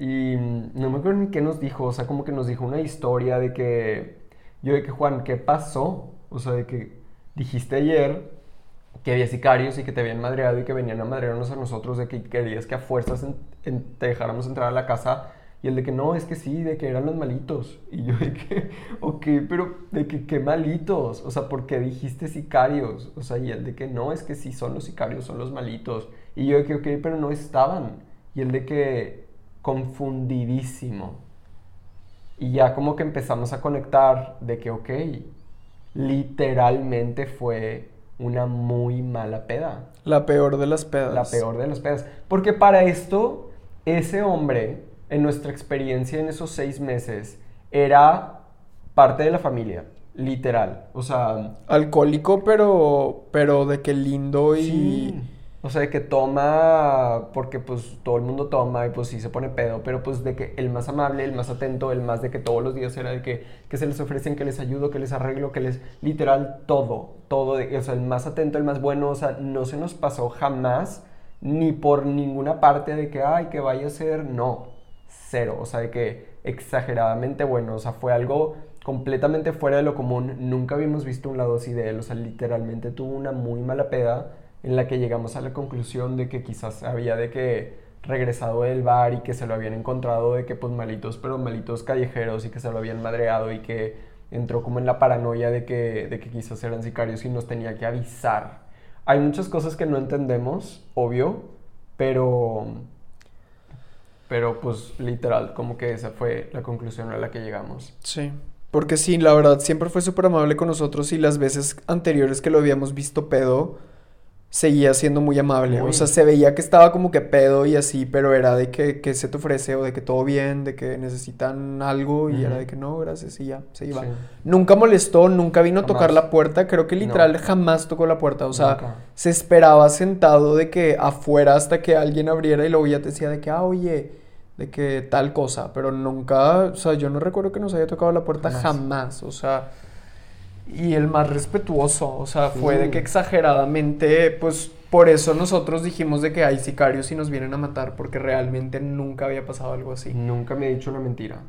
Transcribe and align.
Y 0.01 0.37
no 0.75 0.89
me 0.89 0.99
acuerdo 0.99 1.21
ni 1.21 1.27
qué 1.29 1.43
nos 1.43 1.61
dijo, 1.61 1.85
o 1.85 1.93
sea, 1.93 2.07
como 2.07 2.25
que 2.25 2.33
nos 2.33 2.47
dijo 2.47 2.65
una 2.65 2.81
historia 2.81 3.39
de 3.39 3.53
que, 3.53 4.17
yo 4.63 4.73
de 4.73 4.83
que 4.83 4.91
Juan, 4.91 5.25
¿qué 5.25 5.37
pasó? 5.37 6.15
O 6.31 6.39
sea, 6.39 6.53
de 6.53 6.65
que 6.65 6.99
dijiste 7.35 7.77
ayer 7.77 8.31
que 9.05 9.13
había 9.13 9.27
sicarios 9.27 9.77
y 9.79 9.85
que 9.85 9.93
te 9.93 10.01
habían 10.01 10.23
madreado 10.23 10.59
y 10.59 10.65
que 10.65 10.73
venían 10.73 11.03
a 11.03 11.05
madrearnos 11.05 11.51
a 11.51 11.57
nosotros, 11.57 11.99
de 11.99 12.09
que 12.09 12.23
querías 12.23 12.65
que 12.65 12.77
a 12.77 12.79
fuerzas 12.79 13.27
te 13.63 14.07
dejáramos 14.07 14.47
entrar 14.47 14.69
a 14.69 14.71
la 14.71 14.87
casa. 14.87 15.33
Y 15.63 15.69
el 15.69 15.77
de 15.77 15.83
que 15.83 15.93
no, 15.93 16.15
es 16.15 16.25
que 16.25 16.35
sí, 16.35 16.63
de 16.63 16.79
que 16.79 16.89
eran 16.89 17.05
los 17.05 17.15
malitos. 17.15 17.79
Y 17.91 18.05
yo 18.05 18.17
de 18.17 18.33
que, 18.33 18.71
ok, 19.01 19.27
pero 19.51 19.77
de 19.91 20.07
que 20.07 20.25
qué 20.27 20.41
malitos. 20.41 21.23
O 21.27 21.31
sea, 21.31 21.51
¿por 21.51 21.67
qué 21.67 21.79
dijiste 21.79 22.29
sicarios? 22.29 23.13
O 23.17 23.23
sea, 23.23 23.37
y 23.37 23.51
el 23.51 23.65
de 23.65 23.75
que 23.75 23.87
no, 23.87 24.13
es 24.13 24.23
que 24.23 24.35
sí 24.35 24.53
son 24.55 24.73
los 24.73 24.85
sicarios, 24.85 25.27
son 25.27 25.37
los 25.37 25.53
malitos. 25.53 26.09
Y 26.37 26.47
yo 26.47 26.57
de 26.57 26.65
que, 26.65 26.77
ok, 26.77 27.03
pero 27.03 27.19
no 27.19 27.31
estaban. 27.31 28.03
Y 28.35 28.41
el 28.41 28.51
de 28.53 28.65
que 28.65 29.30
confundidísimo. 29.62 31.14
Y 32.38 32.53
ya 32.53 32.75
como 32.75 32.96
que 32.96 33.03
empezamos 33.03 33.53
a 33.53 33.61
conectar 33.61 34.38
de 34.40 34.59
que, 34.59 34.70
ok, 34.70 34.90
literalmente 35.94 37.27
fue 37.27 37.90
una 38.18 38.46
muy 38.46 39.03
mala 39.03 39.46
peda. 39.46 39.90
La 40.05 40.27
peor 40.27 40.57
de 40.57 40.66
las 40.66 40.85
pedas. 40.85 41.14
La 41.14 41.25
peor 41.25 41.59
de 41.59 41.66
las 41.66 41.81
pedas. 41.81 42.07
Porque 42.29 42.53
para 42.53 42.85
esto, 42.85 43.51
ese 43.85 44.23
hombre, 44.23 44.85
en 45.09 45.23
nuestra 45.23 45.51
experiencia 45.51 46.18
en 46.18 46.29
esos 46.29 46.51
seis 46.51 46.81
meses, 46.81 47.38
era 47.70 48.40
parte 48.94 49.23
de 49.23 49.31
la 49.31 49.38
familia, 49.38 49.85
literal. 50.14 50.87
O 50.92 51.03
sea... 51.03 51.57
Alcohólico, 51.66 52.44
pero, 52.44 53.25
pero 53.33 53.66
de 53.66 53.81
qué 53.83 53.94
lindo 53.94 54.57
y... 54.57 55.23
O 55.62 55.68
sea, 55.68 55.83
de 55.83 55.90
que 55.90 56.01
toma, 56.01 57.29
porque 57.35 57.59
pues 57.61 57.99
todo 58.03 58.16
el 58.16 58.23
mundo 58.23 58.46
toma 58.46 58.87
y 58.87 58.90
pues 58.90 59.09
sí 59.09 59.20
se 59.20 59.29
pone 59.29 59.51
pedo, 59.51 59.83
pero 59.85 60.03
pues 60.03 60.25
de 60.25 60.35
que 60.35 60.55
el 60.57 60.70
más 60.70 60.88
amable, 60.88 61.23
el 61.23 61.35
más 61.35 61.51
atento, 61.51 61.92
el 61.92 62.01
más 62.01 62.23
de 62.23 62.31
que 62.31 62.38
todos 62.38 62.62
los 62.62 62.75
días 62.75 62.96
era 62.96 63.11
de 63.11 63.20
que, 63.20 63.44
que 63.68 63.77
se 63.77 63.87
les 63.87 64.01
ofrecen, 64.01 64.37
que 64.37 64.46
les 64.46 64.59
ayudo, 64.59 64.90
que 64.90 64.99
les 64.99 65.12
arreglo, 65.12 65.53
que 65.53 65.61
les, 65.61 65.83
literal, 66.01 66.62
todo, 66.66 67.16
todo, 67.29 67.57
de, 67.57 67.77
o 67.77 67.83
sea, 67.83 67.92
el 67.92 68.01
más 68.01 68.27
atento, 68.27 68.57
el 68.57 68.64
más 68.64 68.81
bueno, 68.81 69.11
o 69.11 69.14
sea, 69.14 69.33
no 69.38 69.66
se 69.66 69.77
nos 69.77 69.92
pasó 69.92 70.31
jamás, 70.31 71.05
ni 71.42 71.73
por 71.73 72.07
ninguna 72.07 72.59
parte 72.61 72.96
de 72.96 73.11
que, 73.11 73.23
ay, 73.23 73.46
que 73.46 73.61
vaya 73.61 73.87
a 73.87 73.90
ser, 73.90 74.25
no, 74.25 74.68
cero, 75.09 75.59
o 75.61 75.66
sea, 75.66 75.81
de 75.81 75.90
que 75.90 76.38
exageradamente 76.42 77.44
bueno, 77.44 77.75
o 77.75 77.79
sea, 77.79 77.92
fue 77.92 78.14
algo 78.14 78.57
completamente 78.83 79.53
fuera 79.53 79.77
de 79.77 79.83
lo 79.83 79.94
común, 79.94 80.37
nunca 80.49 80.75
habíamos 80.75 81.05
visto 81.05 81.29
un 81.29 81.37
lado 81.37 81.57
así 81.57 81.73
de 81.75 81.90
él, 81.90 81.99
o 81.99 82.03
sea, 82.03 82.16
literalmente 82.16 82.90
tuvo 82.90 83.14
una 83.14 83.33
muy 83.33 83.61
mala 83.61 83.90
peda, 83.90 84.33
en 84.62 84.77
la 84.77 84.87
que 84.87 84.99
llegamos 84.99 85.37
a 85.37 85.40
la 85.40 85.53
conclusión 85.53 86.16
de 86.16 86.29
que 86.29 86.42
quizás 86.42 86.83
había 86.83 87.16
de 87.16 87.31
que 87.31 87.79
regresado 88.03 88.62
del 88.62 88.83
bar 88.83 89.14
y 89.14 89.20
que 89.20 89.35
se 89.35 89.46
lo 89.46 89.55
habían 89.55 89.75
encontrado 89.75 90.35
de 90.35 90.46
que 90.46 90.55
pues 90.55 90.73
malitos, 90.73 91.18
pero 91.18 91.38
malitos 91.38 91.83
callejeros 91.83 92.44
y 92.44 92.51
que 92.51 92.61
se 92.61 92.70
lo 92.70 92.79
habían 92.79 93.03
madreado 93.03 93.53
y 93.53 93.61
que 93.61 93.96
entró 94.31 94.62
como 94.62 94.79
en 94.79 94.87
la 94.87 94.99
paranoia 94.99 95.51
de 95.51 95.64
que, 95.64 96.07
de 96.09 96.20
que 96.20 96.31
quizás 96.31 96.62
eran 96.64 96.83
sicarios 96.83 97.25
y 97.25 97.29
nos 97.29 97.46
tenía 97.46 97.77
que 97.77 97.87
avisar. 97.87 98.61
Hay 99.05 99.18
muchas 99.18 99.49
cosas 99.49 99.77
que 99.77 99.87
no 99.87 99.96
entendemos, 99.99 100.85
obvio, 100.94 101.42
pero 101.96 102.66
pero 104.29 104.61
pues 104.61 104.94
literal, 105.01 105.55
como 105.55 105.77
que 105.77 105.92
esa 105.92 106.11
fue 106.11 106.51
la 106.53 106.62
conclusión 106.62 107.11
a 107.11 107.18
la 107.18 107.33
que 107.33 107.40
llegamos. 107.40 107.94
Sí, 108.05 108.31
porque 108.70 108.96
sí, 108.96 109.18
la 109.18 109.35
verdad, 109.35 109.59
siempre 109.59 109.90
fue 109.90 110.03
súper 110.03 110.27
amable 110.27 110.55
con 110.55 110.68
nosotros 110.68 111.11
y 111.11 111.18
las 111.18 111.38
veces 111.38 111.77
anteriores 111.88 112.40
que 112.40 112.49
lo 112.49 112.59
habíamos 112.59 112.94
visto 112.94 113.29
pedo, 113.29 113.81
seguía 114.51 114.95
siendo 114.95 115.21
muy 115.21 115.39
amable. 115.39 115.81
O 115.81 115.93
sea, 115.93 116.09
se 116.09 116.25
veía 116.25 116.57
que 116.57 116.61
estaba 116.61 116.91
como 116.91 117.13
que 117.13 117.21
pedo 117.21 117.67
y 117.67 117.77
así, 117.77 118.05
pero 118.05 118.35
era 118.35 118.57
de 118.57 118.71
que, 118.71 119.01
que 119.01 119.15
se 119.15 119.29
te 119.29 119.37
ofrece 119.37 119.77
o 119.77 119.85
de 119.85 119.93
que 119.93 120.01
todo 120.01 120.25
bien, 120.25 120.65
de 120.65 120.75
que 120.75 120.99
necesitan 120.99 121.81
algo 121.83 122.31
y 122.31 122.45
era 122.45 122.59
de 122.59 122.67
que 122.67 122.75
no, 122.75 122.99
gracias 122.99 123.39
y 123.39 123.47
ya, 123.47 123.63
se 123.73 123.87
iba. 123.87 124.03
Nunca 124.43 124.75
molestó, 124.75 125.29
nunca 125.29 125.63
vino 125.63 125.81
a 125.81 125.87
tocar 125.87 126.13
la 126.13 126.31
puerta, 126.31 126.67
creo 126.67 126.89
que 126.89 126.97
literal 126.97 127.39
jamás 127.39 127.87
tocó 127.87 128.07
la 128.07 128.19
puerta, 128.19 128.47
o 128.47 128.53
sea, 128.53 128.97
se 129.15 129.31
esperaba 129.31 129.89
sentado 129.89 130.57
de 130.57 130.69
que 130.69 130.97
afuera 130.99 131.55
hasta 131.55 131.81
que 131.81 131.97
alguien 131.97 132.29
abriera 132.29 132.67
y 132.67 132.69
luego 132.71 132.89
ya 132.89 132.99
te 132.99 133.11
decía 133.11 133.31
de 133.31 133.41
que, 133.41 133.51
ah, 133.51 133.63
oye, 133.63 134.11
de 134.57 134.69
que 134.69 135.01
tal 135.01 135.33
cosa, 135.33 135.73
pero 135.73 135.93
nunca, 135.93 136.65
o 136.65 136.77
sea, 136.77 136.95
yo 136.95 137.09
no 137.09 137.21
recuerdo 137.21 137.53
que 137.53 137.61
nos 137.61 137.73
haya 137.73 137.87
tocado 137.87 138.11
la 138.11 138.25
puerta 138.25 138.51
jamás 138.51 139.23
o 139.23 139.31
sea 139.31 139.71
y 140.74 140.94
el 140.94 141.09
más 141.09 141.28
respetuoso, 141.30 142.16
o 142.16 142.26
sea, 142.26 142.50
fue 142.50 142.78
de 142.78 142.90
que 142.90 142.98
exageradamente, 142.98 144.30
pues 144.30 144.70
por 144.90 145.09
eso 145.09 145.35
nosotros 145.35 145.85
dijimos 145.85 146.20
de 146.20 146.33
que 146.33 146.44
hay 146.44 146.59
sicarios 146.59 147.11
y 147.12 147.14
nos 147.14 147.30
vienen 147.30 147.54
a 147.54 147.56
matar, 147.56 147.96
porque 147.96 148.18
realmente 148.18 148.80
nunca 148.80 149.26
había 149.26 149.46
pasado 149.46 149.72
algo 149.72 149.92
así. 149.92 150.12
Nunca 150.12 150.54
me 150.54 150.68
he 150.68 150.74
dicho 150.74 150.90
una 150.90 151.00
mentira. 151.00 151.42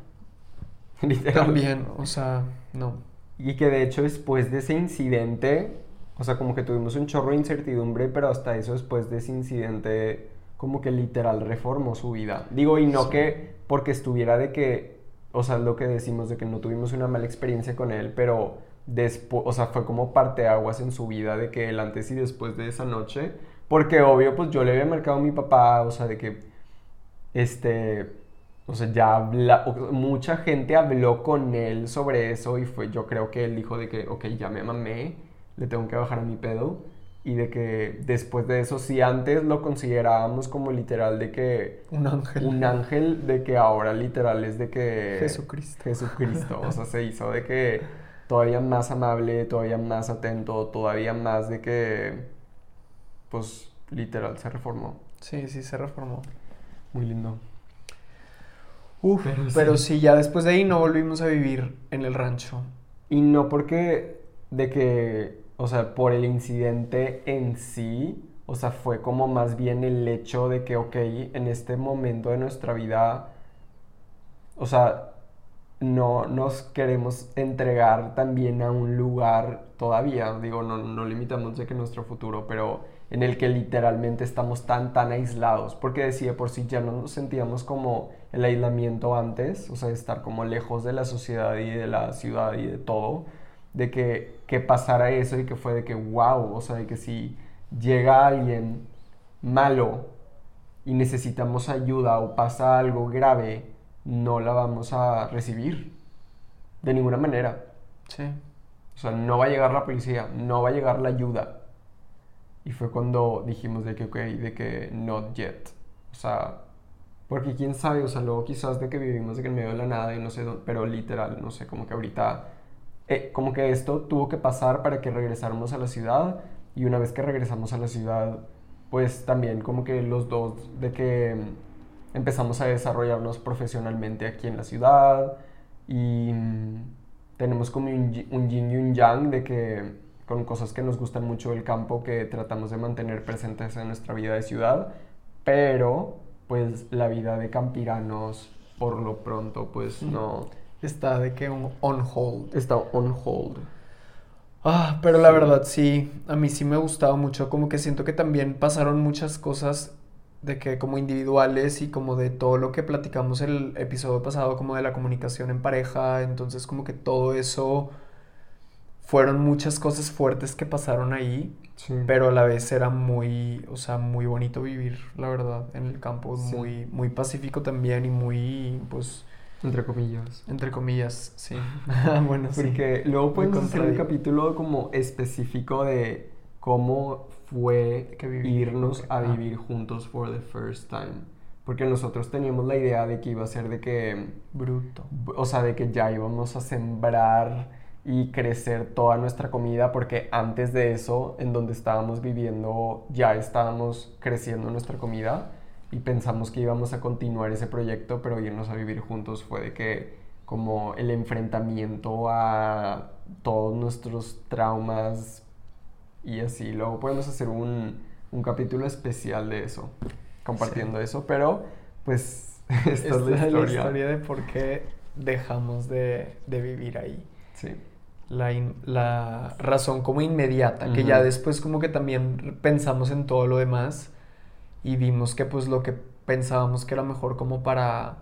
También, 1.34 1.86
o 1.96 2.06
sea, 2.06 2.44
no. 2.72 2.94
Y 3.38 3.56
que 3.56 3.68
de 3.68 3.82
hecho 3.82 4.02
después 4.02 4.52
de 4.52 4.58
ese 4.58 4.74
incidente, 4.74 5.72
o 6.18 6.24
sea, 6.24 6.38
como 6.38 6.54
que 6.54 6.62
tuvimos 6.62 6.94
un 6.94 7.06
chorro 7.06 7.30
de 7.30 7.36
incertidumbre, 7.36 8.08
pero 8.08 8.28
hasta 8.28 8.56
eso 8.56 8.74
después 8.74 9.10
de 9.10 9.18
ese 9.18 9.32
incidente, 9.32 10.28
como 10.56 10.80
que 10.80 10.92
literal 10.92 11.40
reformó 11.40 11.96
su 11.96 12.12
vida. 12.12 12.46
Digo, 12.50 12.78
y 12.78 12.86
no 12.86 13.10
que 13.10 13.54
porque 13.66 13.90
estuviera 13.90 14.38
de 14.38 14.52
que, 14.52 15.00
o 15.32 15.42
sea, 15.42 15.58
lo 15.58 15.74
que 15.74 15.88
decimos 15.88 16.28
de 16.28 16.36
que 16.36 16.44
no 16.44 16.58
tuvimos 16.58 16.92
una 16.92 17.08
mala 17.08 17.24
experiencia 17.24 17.74
con 17.74 17.90
él, 17.90 18.12
pero 18.14 18.58
después, 18.86 19.42
o 19.46 19.52
sea, 19.52 19.66
fue 19.66 19.84
como 19.84 20.12
parte 20.12 20.46
aguas 20.48 20.80
en 20.80 20.92
su 20.92 21.06
vida 21.06 21.36
de 21.36 21.50
que 21.50 21.68
el 21.68 21.80
antes 21.80 22.10
y 22.10 22.14
después 22.14 22.56
de 22.56 22.68
esa 22.68 22.84
noche, 22.84 23.32
porque 23.68 24.02
obvio, 24.02 24.36
pues 24.36 24.50
yo 24.50 24.64
le 24.64 24.72
había 24.72 24.84
marcado 24.84 25.18
a 25.18 25.20
mi 25.20 25.30
papá, 25.30 25.82
o 25.82 25.90
sea, 25.90 26.06
de 26.06 26.18
que, 26.18 26.40
este, 27.34 28.12
o 28.66 28.74
sea, 28.74 28.92
ya 28.92 29.18
mucha 29.18 30.38
gente 30.38 30.76
habló 30.76 31.22
con 31.22 31.54
él 31.54 31.88
sobre 31.88 32.30
eso 32.30 32.58
y 32.58 32.66
fue, 32.66 32.90
yo 32.90 33.06
creo 33.06 33.30
que 33.30 33.44
él 33.44 33.56
dijo 33.56 33.78
de 33.78 33.88
que, 33.88 34.08
ok, 34.08 34.26
ya 34.38 34.48
me 34.48 34.62
mamé, 34.62 35.16
le 35.56 35.66
tengo 35.66 35.88
que 35.88 35.96
bajar 35.96 36.20
a 36.20 36.22
mi 36.22 36.36
pedo. 36.36 36.78
Y 37.24 37.34
de 37.34 37.50
que 37.50 38.00
después 38.04 38.48
de 38.48 38.58
eso, 38.58 38.80
si 38.80 39.00
antes 39.00 39.44
lo 39.44 39.62
considerábamos 39.62 40.48
como 40.48 40.72
literal 40.72 41.20
de 41.20 41.30
que... 41.30 41.84
Un 41.92 42.08
ángel. 42.08 42.44
Un 42.44 42.64
ángel, 42.64 43.28
de 43.28 43.44
que 43.44 43.56
ahora 43.56 43.92
literal 43.92 44.42
es 44.42 44.58
de 44.58 44.70
que... 44.70 45.18
Jesucristo. 45.20 45.84
Jesucristo. 45.84 46.60
O 46.60 46.72
sea, 46.72 46.84
se 46.84 47.04
hizo 47.04 47.30
de 47.30 47.44
que 47.44 47.80
todavía 48.32 48.60
más 48.60 48.90
amable, 48.90 49.44
todavía 49.44 49.76
más 49.76 50.08
atento, 50.08 50.68
todavía 50.68 51.12
más 51.12 51.50
de 51.50 51.60
que, 51.60 52.28
pues, 53.28 53.70
literal, 53.90 54.38
se 54.38 54.48
reformó. 54.48 54.96
Sí, 55.20 55.48
sí, 55.48 55.62
se 55.62 55.76
reformó. 55.76 56.22
Muy 56.94 57.04
lindo. 57.04 57.36
Uf, 59.02 59.26
pero, 59.54 59.76
sí. 59.76 60.00
ya 60.00 60.14
después 60.14 60.46
de 60.46 60.52
ahí 60.52 60.64
no 60.64 60.78
volvimos 60.78 61.20
a 61.20 61.26
vivir 61.26 61.76
en 61.90 62.06
el 62.06 62.14
rancho. 62.14 62.62
Y 63.10 63.20
no 63.20 63.50
porque 63.50 64.22
de 64.50 64.70
que, 64.70 65.38
o 65.58 65.68
sea, 65.68 65.94
por 65.94 66.14
el 66.14 66.24
incidente 66.24 67.22
en 67.26 67.58
sí, 67.58 68.24
o 68.46 68.54
sea, 68.54 68.70
fue 68.70 69.02
como 69.02 69.28
más 69.28 69.58
bien 69.58 69.84
el 69.84 70.08
hecho 70.08 70.48
de 70.48 70.64
que, 70.64 70.76
ok, 70.76 70.96
en 70.96 71.48
este 71.48 71.76
momento 71.76 72.30
de 72.30 72.38
nuestra 72.38 72.72
vida, 72.72 73.28
o 74.56 74.64
sea, 74.64 75.11
no 75.82 76.26
nos 76.26 76.62
queremos 76.62 77.30
entregar 77.36 78.14
también 78.14 78.62
a 78.62 78.70
un 78.70 78.96
lugar 78.96 79.64
todavía, 79.76 80.32
digo, 80.40 80.62
no, 80.62 80.78
no 80.78 81.04
limitamos 81.04 81.56
de 81.56 81.66
que 81.66 81.74
nuestro 81.74 82.04
futuro, 82.04 82.46
pero 82.46 82.80
en 83.10 83.22
el 83.22 83.36
que 83.36 83.48
literalmente 83.48 84.24
estamos 84.24 84.64
tan, 84.64 84.92
tan 84.92 85.12
aislados, 85.12 85.74
porque 85.74 86.02
decía 86.04 86.36
por 86.36 86.50
sí 86.50 86.66
ya 86.66 86.80
no 86.80 86.92
nos 86.92 87.10
sentíamos 87.10 87.64
como 87.64 88.10
el 88.32 88.44
aislamiento 88.44 89.16
antes, 89.16 89.68
o 89.70 89.76
sea, 89.76 89.90
estar 89.90 90.22
como 90.22 90.44
lejos 90.44 90.84
de 90.84 90.92
la 90.94 91.04
sociedad 91.04 91.56
y 91.56 91.70
de 91.70 91.86
la 91.86 92.12
ciudad 92.14 92.54
y 92.54 92.66
de 92.66 92.78
todo, 92.78 93.26
de 93.74 93.90
que, 93.90 94.36
que 94.46 94.60
pasara 94.60 95.10
eso 95.10 95.38
y 95.38 95.46
que 95.46 95.56
fue 95.56 95.74
de 95.74 95.84
que, 95.84 95.94
wow, 95.94 96.54
o 96.54 96.60
sea, 96.60 96.76
de 96.76 96.86
que 96.86 96.96
si 96.96 97.36
llega 97.78 98.26
alguien 98.26 98.86
malo 99.42 100.06
y 100.84 100.94
necesitamos 100.94 101.68
ayuda 101.68 102.18
o 102.20 102.34
pasa 102.34 102.78
algo 102.78 103.08
grave, 103.08 103.71
no 104.04 104.40
la 104.40 104.52
vamos 104.52 104.92
a 104.92 105.28
recibir. 105.28 105.92
De 106.82 106.94
ninguna 106.94 107.16
manera. 107.16 107.66
Sí. 108.08 108.24
O 108.94 108.98
sea, 108.98 109.10
no 109.12 109.38
va 109.38 109.46
a 109.46 109.48
llegar 109.48 109.72
la 109.72 109.84
policía, 109.84 110.28
no 110.34 110.62
va 110.62 110.70
a 110.70 110.72
llegar 110.72 111.00
la 111.00 111.08
ayuda. 111.10 111.60
Y 112.64 112.72
fue 112.72 112.90
cuando 112.90 113.42
dijimos 113.46 113.84
de 113.84 113.94
que, 113.94 114.04
ok, 114.04 114.16
de 114.16 114.54
que 114.54 114.90
not 114.92 115.34
yet. 115.34 115.70
O 116.12 116.14
sea, 116.14 116.58
porque 117.28 117.54
quién 117.54 117.74
sabe, 117.74 118.02
o 118.02 118.08
sea, 118.08 118.20
luego 118.20 118.44
quizás 118.44 118.78
de 118.78 118.88
que 118.88 118.98
vivimos 118.98 119.36
de 119.36 119.42
que 119.42 119.48
en 119.48 119.54
medio 119.54 119.70
de 119.70 119.76
la 119.76 119.86
nada 119.86 120.14
y 120.14 120.20
no 120.20 120.30
sé, 120.30 120.44
dónde, 120.44 120.62
pero 120.66 120.86
literal, 120.86 121.38
no 121.40 121.50
sé, 121.50 121.66
como 121.66 121.86
que 121.86 121.94
ahorita, 121.94 122.48
eh, 123.08 123.30
como 123.32 123.52
que 123.52 123.70
esto 123.70 124.02
tuvo 124.02 124.28
que 124.28 124.36
pasar 124.36 124.82
para 124.82 125.00
que 125.00 125.10
regresáramos 125.10 125.72
a 125.72 125.78
la 125.78 125.86
ciudad 125.86 126.40
y 126.74 126.84
una 126.84 126.98
vez 126.98 127.12
que 127.12 127.22
regresamos 127.22 127.72
a 127.72 127.78
la 127.78 127.88
ciudad, 127.88 128.40
pues 128.90 129.24
también 129.24 129.60
como 129.62 129.84
que 129.84 130.02
los 130.02 130.28
dos 130.28 130.78
de 130.80 130.92
que 130.92 131.36
empezamos 132.14 132.60
a 132.60 132.66
desarrollarnos 132.66 133.38
profesionalmente 133.38 134.26
aquí 134.26 134.46
en 134.48 134.56
la 134.56 134.64
ciudad 134.64 135.38
y 135.88 136.32
mm, 136.32 136.76
tenemos 137.36 137.70
como 137.70 137.88
un, 137.90 138.12
yi- 138.12 138.28
un 138.30 138.48
yin 138.50 138.70
y 138.70 138.76
un 138.76 138.94
yang 138.94 139.30
de 139.30 139.42
que 139.44 140.00
con 140.26 140.44
cosas 140.44 140.72
que 140.72 140.82
nos 140.82 140.98
gustan 140.98 141.24
mucho 141.24 141.50
del 141.50 141.64
campo 141.64 142.02
que 142.02 142.24
tratamos 142.24 142.70
de 142.70 142.76
mantener 142.76 143.24
presentes 143.24 143.76
en 143.76 143.88
nuestra 143.88 144.14
vida 144.14 144.34
de 144.34 144.42
ciudad, 144.42 144.94
pero 145.44 146.16
pues 146.48 146.86
la 146.90 147.08
vida 147.08 147.36
de 147.38 147.50
campiranos 147.50 148.50
por 148.78 149.00
lo 149.00 149.18
pronto 149.18 149.70
pues 149.72 150.02
no 150.02 150.48
Está 150.82 151.18
de 151.20 151.32
que 151.34 151.48
on 151.48 151.70
hold. 152.14 152.54
está 152.56 152.76
on 152.76 153.14
hold. 153.24 153.58
Ah, 154.64 154.98
pero 155.02 155.18
la 155.18 155.30
verdad 155.30 155.62
sí, 155.64 156.12
a 156.28 156.36
mí 156.36 156.48
sí 156.48 156.64
me 156.64 156.76
ha 156.76 156.78
gustado 156.78 157.16
mucho, 157.16 157.48
como 157.50 157.68
que 157.68 157.78
siento 157.78 158.04
que 158.04 158.12
también 158.12 158.54
pasaron 158.54 159.00
muchas 159.00 159.38
cosas 159.38 159.92
de 160.42 160.58
que 160.58 160.78
como 160.78 160.98
individuales 160.98 161.82
y 161.82 161.88
como 161.90 162.16
de 162.16 162.30
todo 162.30 162.58
lo 162.58 162.72
que 162.72 162.82
platicamos 162.82 163.40
el 163.40 163.74
episodio 163.76 164.22
pasado, 164.22 164.56
como 164.56 164.74
de 164.76 164.82
la 164.82 164.92
comunicación 164.92 165.50
en 165.50 165.62
pareja, 165.62 166.22
entonces 166.22 166.66
como 166.66 166.84
que 166.84 166.92
todo 166.92 167.34
eso 167.34 167.90
fueron 169.02 169.40
muchas 169.40 169.78
cosas 169.78 170.10
fuertes 170.10 170.54
que 170.54 170.66
pasaron 170.66 171.12
ahí, 171.12 171.56
Sí. 171.76 171.94
pero 172.06 172.28
a 172.28 172.32
la 172.32 172.44
vez 172.44 172.70
era 172.72 172.90
muy, 172.90 173.64
o 173.70 173.76
sea, 173.76 173.98
muy 173.98 174.26
bonito 174.26 174.62
vivir, 174.62 174.98
la 175.16 175.28
verdad, 175.28 175.66
en 175.74 175.86
el 175.86 176.00
campo, 176.00 176.36
Sí. 176.36 176.54
muy, 176.56 176.86
muy 176.86 177.08
pacífico 177.08 177.62
también 177.62 178.04
y 178.04 178.10
muy, 178.10 178.80
pues, 178.90 179.24
entre 179.62 179.84
comillas. 179.84 180.44
entre 180.48 180.70
comillas, 180.70 181.32
sí. 181.36 181.56
bueno, 182.26 182.48
sí. 182.52 182.62
Porque 182.62 183.02
luego 183.06 183.34
podemos 183.34 183.64
hacer 183.64 183.80
un 183.82 183.94
capítulo 183.96 184.54
como 184.54 184.90
específico 184.92 185.84
de 185.84 186.30
cómo 186.62 187.26
fue 187.46 188.14
Que 188.18 188.28
irnos 188.46 189.04
a 189.08 189.20
vivir 189.20 189.56
juntos 189.56 190.06
for 190.06 190.30
the 190.32 190.38
first 190.38 190.88
time. 190.88 191.24
Porque 191.64 191.84
nosotros 191.84 192.30
teníamos 192.30 192.66
la 192.66 192.76
idea 192.76 193.04
de 193.04 193.20
que 193.20 193.30
iba 193.30 193.42
a 193.42 193.48
ser 193.48 193.68
de 193.68 193.80
que, 193.80 194.30
Bruto. 194.52 195.02
o 195.36 195.44
sea, 195.44 195.62
de 195.64 195.74
que 195.74 195.90
ya 195.90 196.12
íbamos 196.12 196.54
a 196.54 196.60
sembrar 196.60 197.68
y 198.04 198.30
crecer 198.30 198.94
toda 198.94 199.16
nuestra 199.16 199.50
comida, 199.50 199.90
porque 199.90 200.28
antes 200.30 200.72
de 200.72 200.92
eso, 200.92 201.36
en 201.40 201.52
donde 201.52 201.72
estábamos 201.72 202.20
viviendo, 202.20 203.06
ya 203.10 203.34
estábamos 203.34 204.16
creciendo 204.20 204.70
nuestra 204.70 204.98
comida 204.98 205.50
y 205.90 205.98
pensamos 205.98 206.52
que 206.52 206.60
íbamos 206.60 206.92
a 206.92 207.00
continuar 207.00 207.50
ese 207.50 207.66
proyecto, 207.66 208.22
pero 208.22 208.38
irnos 208.38 208.68
a 208.68 208.74
vivir 208.74 209.00
juntos 209.00 209.42
fue 209.42 209.60
de 209.62 209.72
que 209.72 210.14
como 210.44 210.94
el 210.94 211.10
enfrentamiento 211.10 212.28
a 212.28 213.10
todos 213.42 213.74
nuestros 213.74 214.40
traumas 214.48 215.42
y 216.24 216.40
así. 216.40 216.72
Luego 216.72 217.00
podemos 217.00 217.28
hacer 217.28 217.48
un, 217.48 218.02
un 218.30 218.42
capítulo 218.42 218.86
especial 218.86 219.50
de 219.50 219.64
eso, 219.64 219.90
compartiendo 220.44 221.00
eso, 221.00 221.26
pero 221.26 221.64
pues 222.04 222.62
esta, 222.86 223.16
Esta 223.16 223.16
es 223.16 223.22
la 223.22 223.32
historia. 223.36 223.64
historia 223.64 224.06
de 224.06 224.18
por 224.18 224.46
qué 224.46 224.86
dejamos 225.16 225.88
de, 225.88 226.38
de 226.46 226.60
vivir 226.60 226.98
ahí. 226.98 227.24
Sí. 227.54 227.76
La, 228.28 228.52
in- 228.52 228.76
la 228.84 229.56
razón 229.58 230.02
como 230.02 230.22
inmediata, 230.22 230.92
que 230.92 231.04
ya 231.04 231.22
después 231.22 231.60
como 231.60 231.80
que 231.80 231.88
también 231.88 232.58
pensamos 232.62 233.10
en 233.10 233.26
todo 233.26 233.46
lo 233.46 233.58
demás 233.58 234.10
y 234.84 234.96
vimos 234.96 235.34
que 235.34 235.46
pues 235.46 235.68
lo 235.68 235.82
que 235.82 235.92
pensábamos 235.92 236.84
que 236.86 236.94
era 236.94 237.02
mejor 237.04 237.36
como 237.36 237.62
para, 237.62 238.18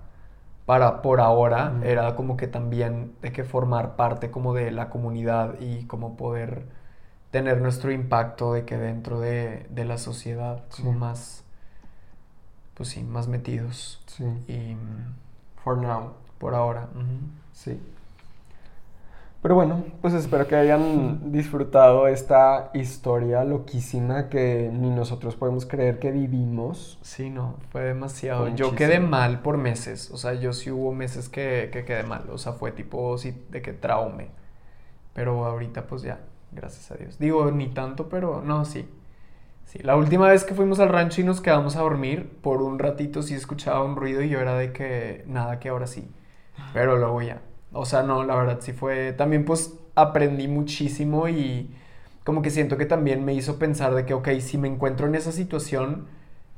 para 0.67 1.03
por 1.03 1.21
ahora 1.21 1.75
era 1.85 2.17
como 2.17 2.37
que 2.37 2.49
también 2.49 3.15
de 3.23 3.33
que 3.33 3.45
formar 3.45 3.97
parte 3.97 4.31
como 4.31 4.55
de 4.55 4.71
la 4.73 4.91
comunidad 4.91 5.57
y 5.61 5.87
como 5.87 6.17
poder 6.17 6.67
tener 7.31 7.61
nuestro 7.61 7.93
impacto 7.93 8.53
de 8.55 8.65
que 8.65 8.77
dentro 8.77 9.21
de, 9.21 9.67
de 9.71 9.85
la 9.85 9.99
sociedad 9.99 10.65
como 10.77 10.93
Sí. 10.93 10.99
más, 10.99 11.45
pues 12.75 12.89
sí, 12.91 13.03
más 13.05 13.29
metidos. 13.29 14.03
Sí. 14.07 14.25
Y 14.49 14.77
For 15.63 15.77
now. 15.79 16.15
por 16.39 16.55
ahora. 16.55 16.89
Sí. 17.53 17.79
Pero 19.43 19.55
bueno, 19.55 19.85
pues 20.03 20.13
espero 20.13 20.47
que 20.47 20.55
hayan 20.57 21.33
disfrutado 21.33 22.07
esta 22.09 22.71
historia 22.75 23.43
loquísima 23.45 24.29
que 24.29 24.71
ni 24.73 24.91
nosotros 24.91 25.35
podemos 25.35 25.65
creer 25.65 25.99
que 25.99 26.11
vivimos. 26.13 26.99
Sí, 27.03 27.31
no, 27.31 27.57
fue 27.71 27.83
demasiado. 27.85 28.43
Fue 28.43 28.55
Yo 28.55 28.75
quedé 28.75 29.01
mal 29.01 29.41
por 29.41 29.57
meses. 29.57 30.11
O 30.11 30.19
sea, 30.19 30.35
yo 30.35 30.53
sí 30.53 30.71
hubo 30.71 30.93
meses 30.93 31.31
que, 31.31 31.71
que 31.73 31.85
quedé 31.87 32.03
mal. 32.03 32.29
O 32.31 32.37
sea, 32.39 32.53
fue 32.53 32.73
tipo 32.73 33.17
sí, 33.17 33.35
de 33.51 33.63
que 33.63 33.73
traume. 33.73 34.29
Pero 35.15 35.45
ahorita 35.47 35.87
pues 35.87 36.03
ya, 36.03 36.21
gracias 36.53 36.91
a 36.91 36.97
Dios. 36.97 37.19
Digo, 37.19 37.51
ni 37.51 37.69
tanto, 37.69 38.09
pero 38.09 38.43
no, 38.43 38.65
sí. 38.65 38.89
Sí, 39.67 39.79
la 39.83 39.97
última 39.97 40.29
vez 40.29 40.45
que 40.45 40.55
fuimos 40.55 40.81
al 40.81 40.89
rancho 40.89 41.21
y 41.21 41.25
nos 41.25 41.41
quedamos 41.41 41.77
a 41.77 41.83
dormir, 41.83 42.39
por 42.43 42.61
un 42.61 42.79
ratito 42.79 43.23
sí 43.23 43.35
escuchaba 43.35 43.85
un 43.85 43.95
ruido 43.95 44.21
y 44.23 44.29
yo 44.29 44.41
era 44.41 44.55
de 44.55 44.73
que 44.73 45.25
nada, 45.29 45.61
que 45.61 45.69
ahora 45.69 45.87
sí. 45.87 46.11
Pero 46.73 46.97
luego 46.97 47.23
ya. 47.23 47.41
O 47.73 47.87
sea, 47.87 48.03
no, 48.03 48.25
la 48.25 48.35
verdad 48.35 48.59
sí 48.61 48.73
fue. 48.73 49.13
También 49.13 49.45
pues 49.45 49.79
aprendí 49.95 50.49
muchísimo 50.49 51.29
y 51.29 51.75
como 52.25 52.43
que 52.43 52.51
siento 52.51 52.77
que 52.77 52.87
también 52.87 53.25
me 53.25 53.35
hizo 53.35 53.59
pensar 53.59 53.95
de 53.95 54.07
que, 54.07 54.15
ok, 54.15 54.29
si 54.41 54.59
me 54.59 54.69
encuentro 54.69 55.07
en 55.07 55.15
esa 55.15 55.33
situación, 55.33 56.09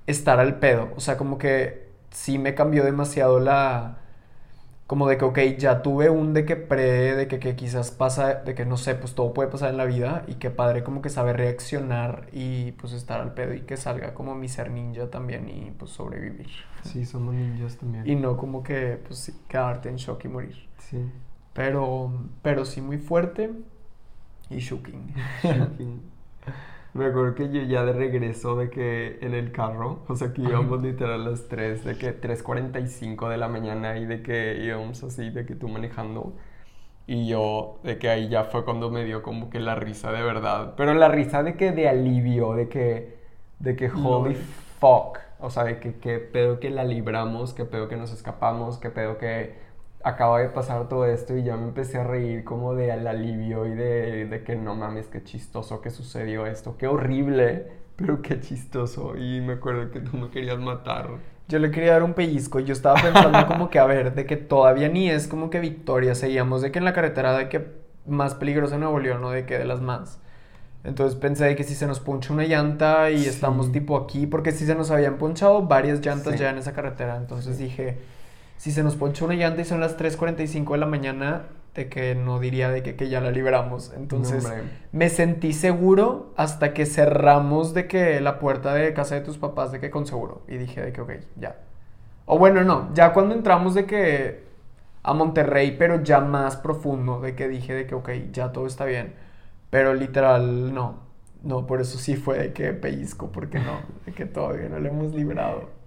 estar 0.07 0.41
al 0.41 0.59
pedo. 0.59 0.91
O 0.97 1.01
sea, 1.01 1.17
como 1.17 1.39
que 1.39 1.89
sí 2.11 2.39
me 2.39 2.55
cambió 2.55 2.85
demasiado 2.85 3.41
la... 3.41 3.99
Como 4.93 5.09
de 5.09 5.17
que, 5.17 5.25
ok, 5.25 5.39
ya 5.57 5.81
tuve 5.81 6.11
un 6.11 6.35
de 6.35 6.45
que 6.45 6.55
pre, 6.55 7.17
de 7.17 7.27
que, 7.27 7.39
que 7.39 7.57
quizás 7.57 7.91
pasa, 7.91 8.35
de 8.35 8.55
que 8.55 8.67
no 8.67 8.77
sé, 8.77 8.95
pues 8.95 9.15
todo 9.15 9.33
puede 9.33 9.49
pasar 9.49 9.71
en 9.71 9.79
la 9.79 9.87
vida 9.87 10.23
y 10.27 10.35
que 10.35 10.51
padre 10.51 10.85
como 10.85 11.01
que 11.01 11.09
sabe 11.09 11.33
reaccionar 11.33 12.27
y 12.31 12.73
pues 12.73 12.93
estar 12.93 13.19
al 13.23 13.33
pedo 13.33 13.55
y 13.55 13.63
que 13.63 13.79
salga 13.79 14.13
como 14.13 14.35
mi 14.35 14.51
ser 14.51 14.71
ninja 14.71 15.09
también 15.09 15.49
y 15.49 15.71
pues 15.71 15.93
sobrevivir. 15.93 16.51
Sí, 16.83 17.07
somos 17.07 17.35
ninjas 17.35 17.79
también. 17.79 18.07
Y 18.07 18.17
no 18.17 18.37
como 18.37 18.63
que, 18.63 19.01
pues 19.07 19.21
sí, 19.21 19.33
quedarte 19.49 19.89
en 19.89 19.97
shock 19.97 20.27
y 20.27 20.29
morir. 20.29 20.69
Sí. 20.77 21.11
Pero, 21.55 22.13
pero 22.43 22.67
sí 22.67 22.83
muy 22.83 22.99
fuerte 22.99 23.51
y 24.51 24.59
shocking. 24.59 25.15
Shocking. 25.43 26.03
Me 26.95 27.07
acuerdo 27.07 27.35
que 27.35 27.51
yo 27.51 27.63
ya 27.63 27.85
de 27.85 27.93
regreso 27.95 28.55
de 28.57 28.69
que 28.69 29.19
en 29.23 29.33
el 29.35 29.51
carro, 29.51 30.05
o 30.09 30.15
sea 30.15 30.33
que 30.35 30.43
íbamos 30.43 30.83
literal 30.83 31.23
a 31.27 31.31
las 31.31 31.49
3, 31.49 31.85
de 31.85 31.97
que 31.97 32.21
3.45 32.21 33.31
de 33.31 33.39
la 33.39 33.49
mañana 33.49 33.97
y 33.97 34.05
de 34.05 34.23
que 34.23 34.63
íbamos 34.63 35.03
así, 35.03 35.31
de 35.31 35.47
que 35.47 35.55
tú 35.55 35.69
manejando. 35.69 36.35
Y 37.07 37.27
yo, 37.29 37.81
de 37.83 37.99
que 37.99 38.09
ahí 38.11 38.29
ya 38.29 38.45
fue 38.45 38.65
cuando 38.65 38.91
me 38.91 39.05
dio 39.05 39.23
como 39.23 39.51
que 39.51 39.61
la 39.61 39.75
risa 39.75 40.13
de 40.13 40.23
verdad. 40.23 40.75
Pero 40.77 40.95
la 40.95 41.09
risa 41.09 41.43
de 41.43 41.57
que 41.57 41.73
de 41.73 41.89
alivio, 41.89 42.55
de 42.55 42.69
que, 42.69 43.19
de 43.59 43.77
que 43.77 43.91
holy 43.91 44.35
Lol. 44.35 44.45
fuck. 44.81 45.19
O 45.41 45.51
sea, 45.51 45.65
de 45.65 45.81
que 45.81 45.99
qué 45.99 46.19
pedo 46.21 46.61
que 46.61 46.71
la 46.71 46.85
libramos, 46.85 47.55
qué 47.55 47.65
pedo 47.65 47.89
que 47.89 47.97
nos 47.97 48.13
escapamos, 48.13 48.79
qué 48.79 48.91
pedo 48.91 49.19
que 49.19 49.55
acaba 50.05 50.41
de 50.41 50.49
pasar 50.49 50.89
todo 50.89 51.07
esto 51.07 51.37
y 51.37 51.45
ya 51.45 51.57
me 51.57 51.65
empecé 51.65 51.99
a 51.99 52.05
reír 52.05 52.45
como 52.45 52.75
de 52.75 52.93
al 52.93 53.07
alivio 53.07 53.67
y 53.67 53.71
de, 53.71 54.27
de 54.27 54.43
que 54.45 54.57
no 54.57 54.75
mames, 54.75 55.07
qué 55.07 55.23
chistoso 55.23 55.81
que 55.81 55.91
sucedió 55.91 56.47
esto, 56.47 56.77
qué 56.79 56.87
horrible, 56.89 57.69
pero 57.97 58.21
qué 58.23 58.41
chistoso. 58.41 59.17
Y 59.17 59.41
me 59.41 59.55
acuerdo 59.55 59.91
que 59.91 60.01
tú 60.01 60.17
me 60.17 60.31
querías 60.31 60.59
matar. 60.59 61.09
Yo 61.49 61.59
le 61.59 61.71
quería 61.71 61.93
dar 61.93 62.03
un 62.03 62.15
pellizco 62.15 62.61
y 62.61 62.65
yo 62.65 62.73
estaba 62.73 63.01
pensando 63.01 63.47
como 63.47 63.69
que, 63.71 63.79
a 63.79 63.85
ver, 63.85 64.15
de 64.15 64.27
que 64.27 64.37
todavía 64.37 64.89
ni 64.89 65.11
es 65.11 65.29
como 65.29 65.51
que 65.51 65.61
Victoria, 65.61 66.15
seguíamos 66.15 66.63
de 66.63 66.73
que 66.73 66.79
en 66.79 66.85
la 66.85 66.93
carretera 66.95 67.37
de 67.37 67.49
que 67.49 67.67
más 68.07 68.35
peligrosa 68.35 68.79
Nuevo 68.79 68.99
León, 68.99 69.21
no 69.21 69.31
de 69.31 69.47
que 69.47 69.59
de 69.59 69.65
las 69.65 69.81
más. 69.81 70.19
Entonces 70.85 71.17
pensé 71.19 71.45
de 71.45 71.55
que 71.55 71.63
si 71.63 71.75
se 71.77 71.87
nos 71.87 72.01
poncha 72.01 72.33
una 72.33 72.45
llanta 72.45 73.11
y 73.11 73.19
Sí. 73.21 73.29
estamos 73.29 73.71
tipo 73.71 73.97
aquí, 73.97 74.27
porque 74.27 74.51
si 74.51 74.67
se 74.67 74.75
nos 74.75 74.91
habían 74.91 75.17
ponchado 75.17 75.63
varias 75.63 76.01
llantas 76.05 76.33
Sí. 76.35 76.41
ya 76.41 76.51
en 76.51 76.59
esa 76.59 76.73
carretera, 76.73 77.17
entonces 77.17 77.57
dije, 77.59 77.99
si 78.63 78.71
se 78.71 78.85
nos 78.85 78.95
poncha 78.95 79.25
una 79.25 79.35
llanta 79.35 79.63
y 79.63 79.65
son 79.65 79.81
las 79.81 79.99
3.45 79.99 80.71
de 80.71 80.79
la 80.79 80.87
mañana, 80.87 81.47
de 81.75 81.89
que 81.89 82.15
no 82.15 82.39
diría 82.39 82.71
de 82.71 82.85
que, 82.85 82.95
que 82.95 83.09
ya 83.09 83.21
la 83.21 83.33
libramos. 83.33 83.93
Entonces 83.97 84.45
No, 84.45 84.51
me 84.93 85.09
sentí 85.09 85.53
seguro 85.53 86.33
hasta 86.37 86.73
que 86.73 86.87
cerramos 86.87 87.75
de 87.75 87.89
que 87.89 88.21
la 88.21 88.39
puerta 88.39 88.73
de 88.73 88.95
casa 88.95 89.17
de 89.17 89.23
tus 89.23 89.37
papás 89.37 89.73
de 89.73 89.81
que 89.81 89.91
con 89.91 90.07
seguro. 90.07 90.43
Y 90.47 90.59
dije 90.59 90.81
de 90.81 90.93
que, 90.93 91.01
ok, 91.01 91.13
ya. 91.35 91.57
O 92.25 92.39
bueno, 92.39 92.63
no, 92.63 92.95
ya 92.95 93.13
cuando 93.13 93.35
entramos 93.35 93.75
de 93.75 93.85
que 93.85 94.45
a 95.03 95.13
Monterrey, 95.13 95.75
pero 95.77 96.01
ya 96.05 96.21
más 96.21 96.55
profundo, 96.57 97.21
de 97.21 97.35
que 97.35 97.49
dije 97.49 97.75
de 97.75 97.89
que, 97.89 97.97
ok, 97.97 98.11
ya 98.31 98.53
todo 98.53 98.69
está 98.69 98.85
bien. 98.85 99.15
Pero 99.71 99.93
literal, 99.93 100.73
no. 100.73 101.01
No, 101.43 101.67
por 101.67 101.81
eso 101.81 101.99
sí 101.99 102.15
fue 102.15 102.39
de 102.39 102.53
que 102.53 102.73
pellizco, 102.75 103.33
porque 103.33 103.59
no, 103.59 103.81
de 104.07 104.13
que 104.13 104.25
todavía 104.25 104.69
no 104.69 104.79
lo 104.79 104.89
hemos 104.89 105.15
librado. 105.15 105.82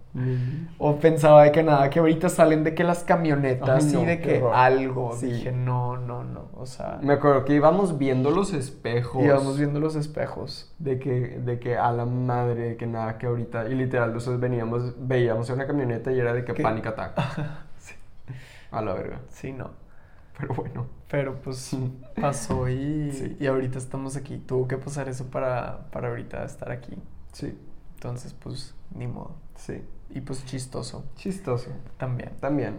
O 0.77 0.97
pensaba 0.97 1.43
de 1.43 1.51
que 1.51 1.61
nada, 1.61 1.89
que 1.89 1.99
ahorita 1.99 2.29
salen 2.29 2.63
de 2.63 2.73
que 2.73 2.83
las 2.85 3.03
camionetas 3.03 3.85
Ay, 3.85 3.93
no, 3.93 4.03
y 4.03 4.05
de 4.05 4.21
que 4.21 4.37
horror. 4.37 4.51
algo. 4.55 5.13
Sí. 5.13 5.25
Dije, 5.31 5.51
no, 5.51 5.97
no, 5.97 6.23
no. 6.23 6.49
O 6.55 6.65
sea, 6.65 6.99
Me 7.01 7.13
acuerdo 7.13 7.43
que 7.43 7.53
íbamos 7.53 7.97
viendo 7.97 8.31
los 8.31 8.53
espejos. 8.53 9.21
íbamos 9.23 9.57
viendo 9.57 9.79
los 9.81 9.95
espejos. 9.95 10.73
De 10.79 10.99
que, 10.99 11.11
de 11.39 11.59
que 11.59 11.77
a 11.77 11.91
la 11.91 12.05
madre, 12.05 12.77
que 12.77 12.87
nada, 12.87 13.17
que 13.17 13.25
ahorita. 13.27 13.67
Y 13.67 13.75
literal, 13.75 14.13
nosotros 14.13 14.39
veníamos, 14.39 14.93
veíamos 14.97 15.49
una 15.49 15.67
camioneta 15.67 16.11
y 16.13 16.19
era 16.19 16.33
de 16.33 16.45
que 16.45 16.53
¿Qué? 16.53 16.63
panic 16.63 16.85
attack. 16.87 17.17
Sí. 17.79 17.93
A 18.71 18.81
la 18.81 18.93
verga. 18.93 19.19
Sí, 19.29 19.51
no. 19.51 19.71
Pero 20.37 20.53
bueno. 20.55 20.87
Pero 21.09 21.35
pues 21.41 21.75
pasó 22.19 22.67
y, 22.69 23.11
Sí. 23.13 23.37
y 23.39 23.47
ahorita 23.47 23.77
estamos 23.77 24.15
aquí. 24.15 24.37
Tuvo 24.37 24.67
que 24.67 24.77
pasar 24.77 25.07
eso 25.09 25.25
para, 25.25 25.87
para 25.91 26.07
ahorita 26.09 26.43
estar 26.45 26.71
aquí. 26.71 26.97
Sí, 27.33 27.57
Entonces, 27.95 28.33
pues, 28.33 28.73
ni 28.95 29.07
modo. 29.07 29.35
sí. 29.55 29.83
Y 30.09 30.21
pues 30.21 30.45
chistoso 30.45 31.03
Chistoso. 31.15 31.71
también. 31.97 32.31
También. 32.39 32.75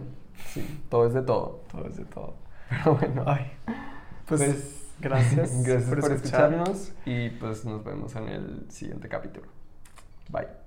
Sí, 0.53 0.81
todo 0.89 1.07
es 1.07 1.13
de 1.13 1.21
todo. 1.21 1.61
Todo 1.71 1.87
es 1.87 1.97
de 1.97 2.05
todo. 2.05 2.35
Pero 2.69 2.95
bueno. 2.95 3.23
Ay. 3.25 3.51
Pues, 4.25 4.41
Pues, 4.41 4.87
gracias, 4.99 5.51
Gracias 5.63 5.83
por, 5.89 5.99
escuchar. 5.99 6.15
escucharnos 6.53 6.91
y 7.05 7.29
pues 7.31 7.65
nos 7.65 7.83
vemos 7.83 8.15
en 8.15 8.27
el 8.29 8.65
siguiente 8.71 9.07
capítulo. 9.09 9.47
Bye. 10.29 10.66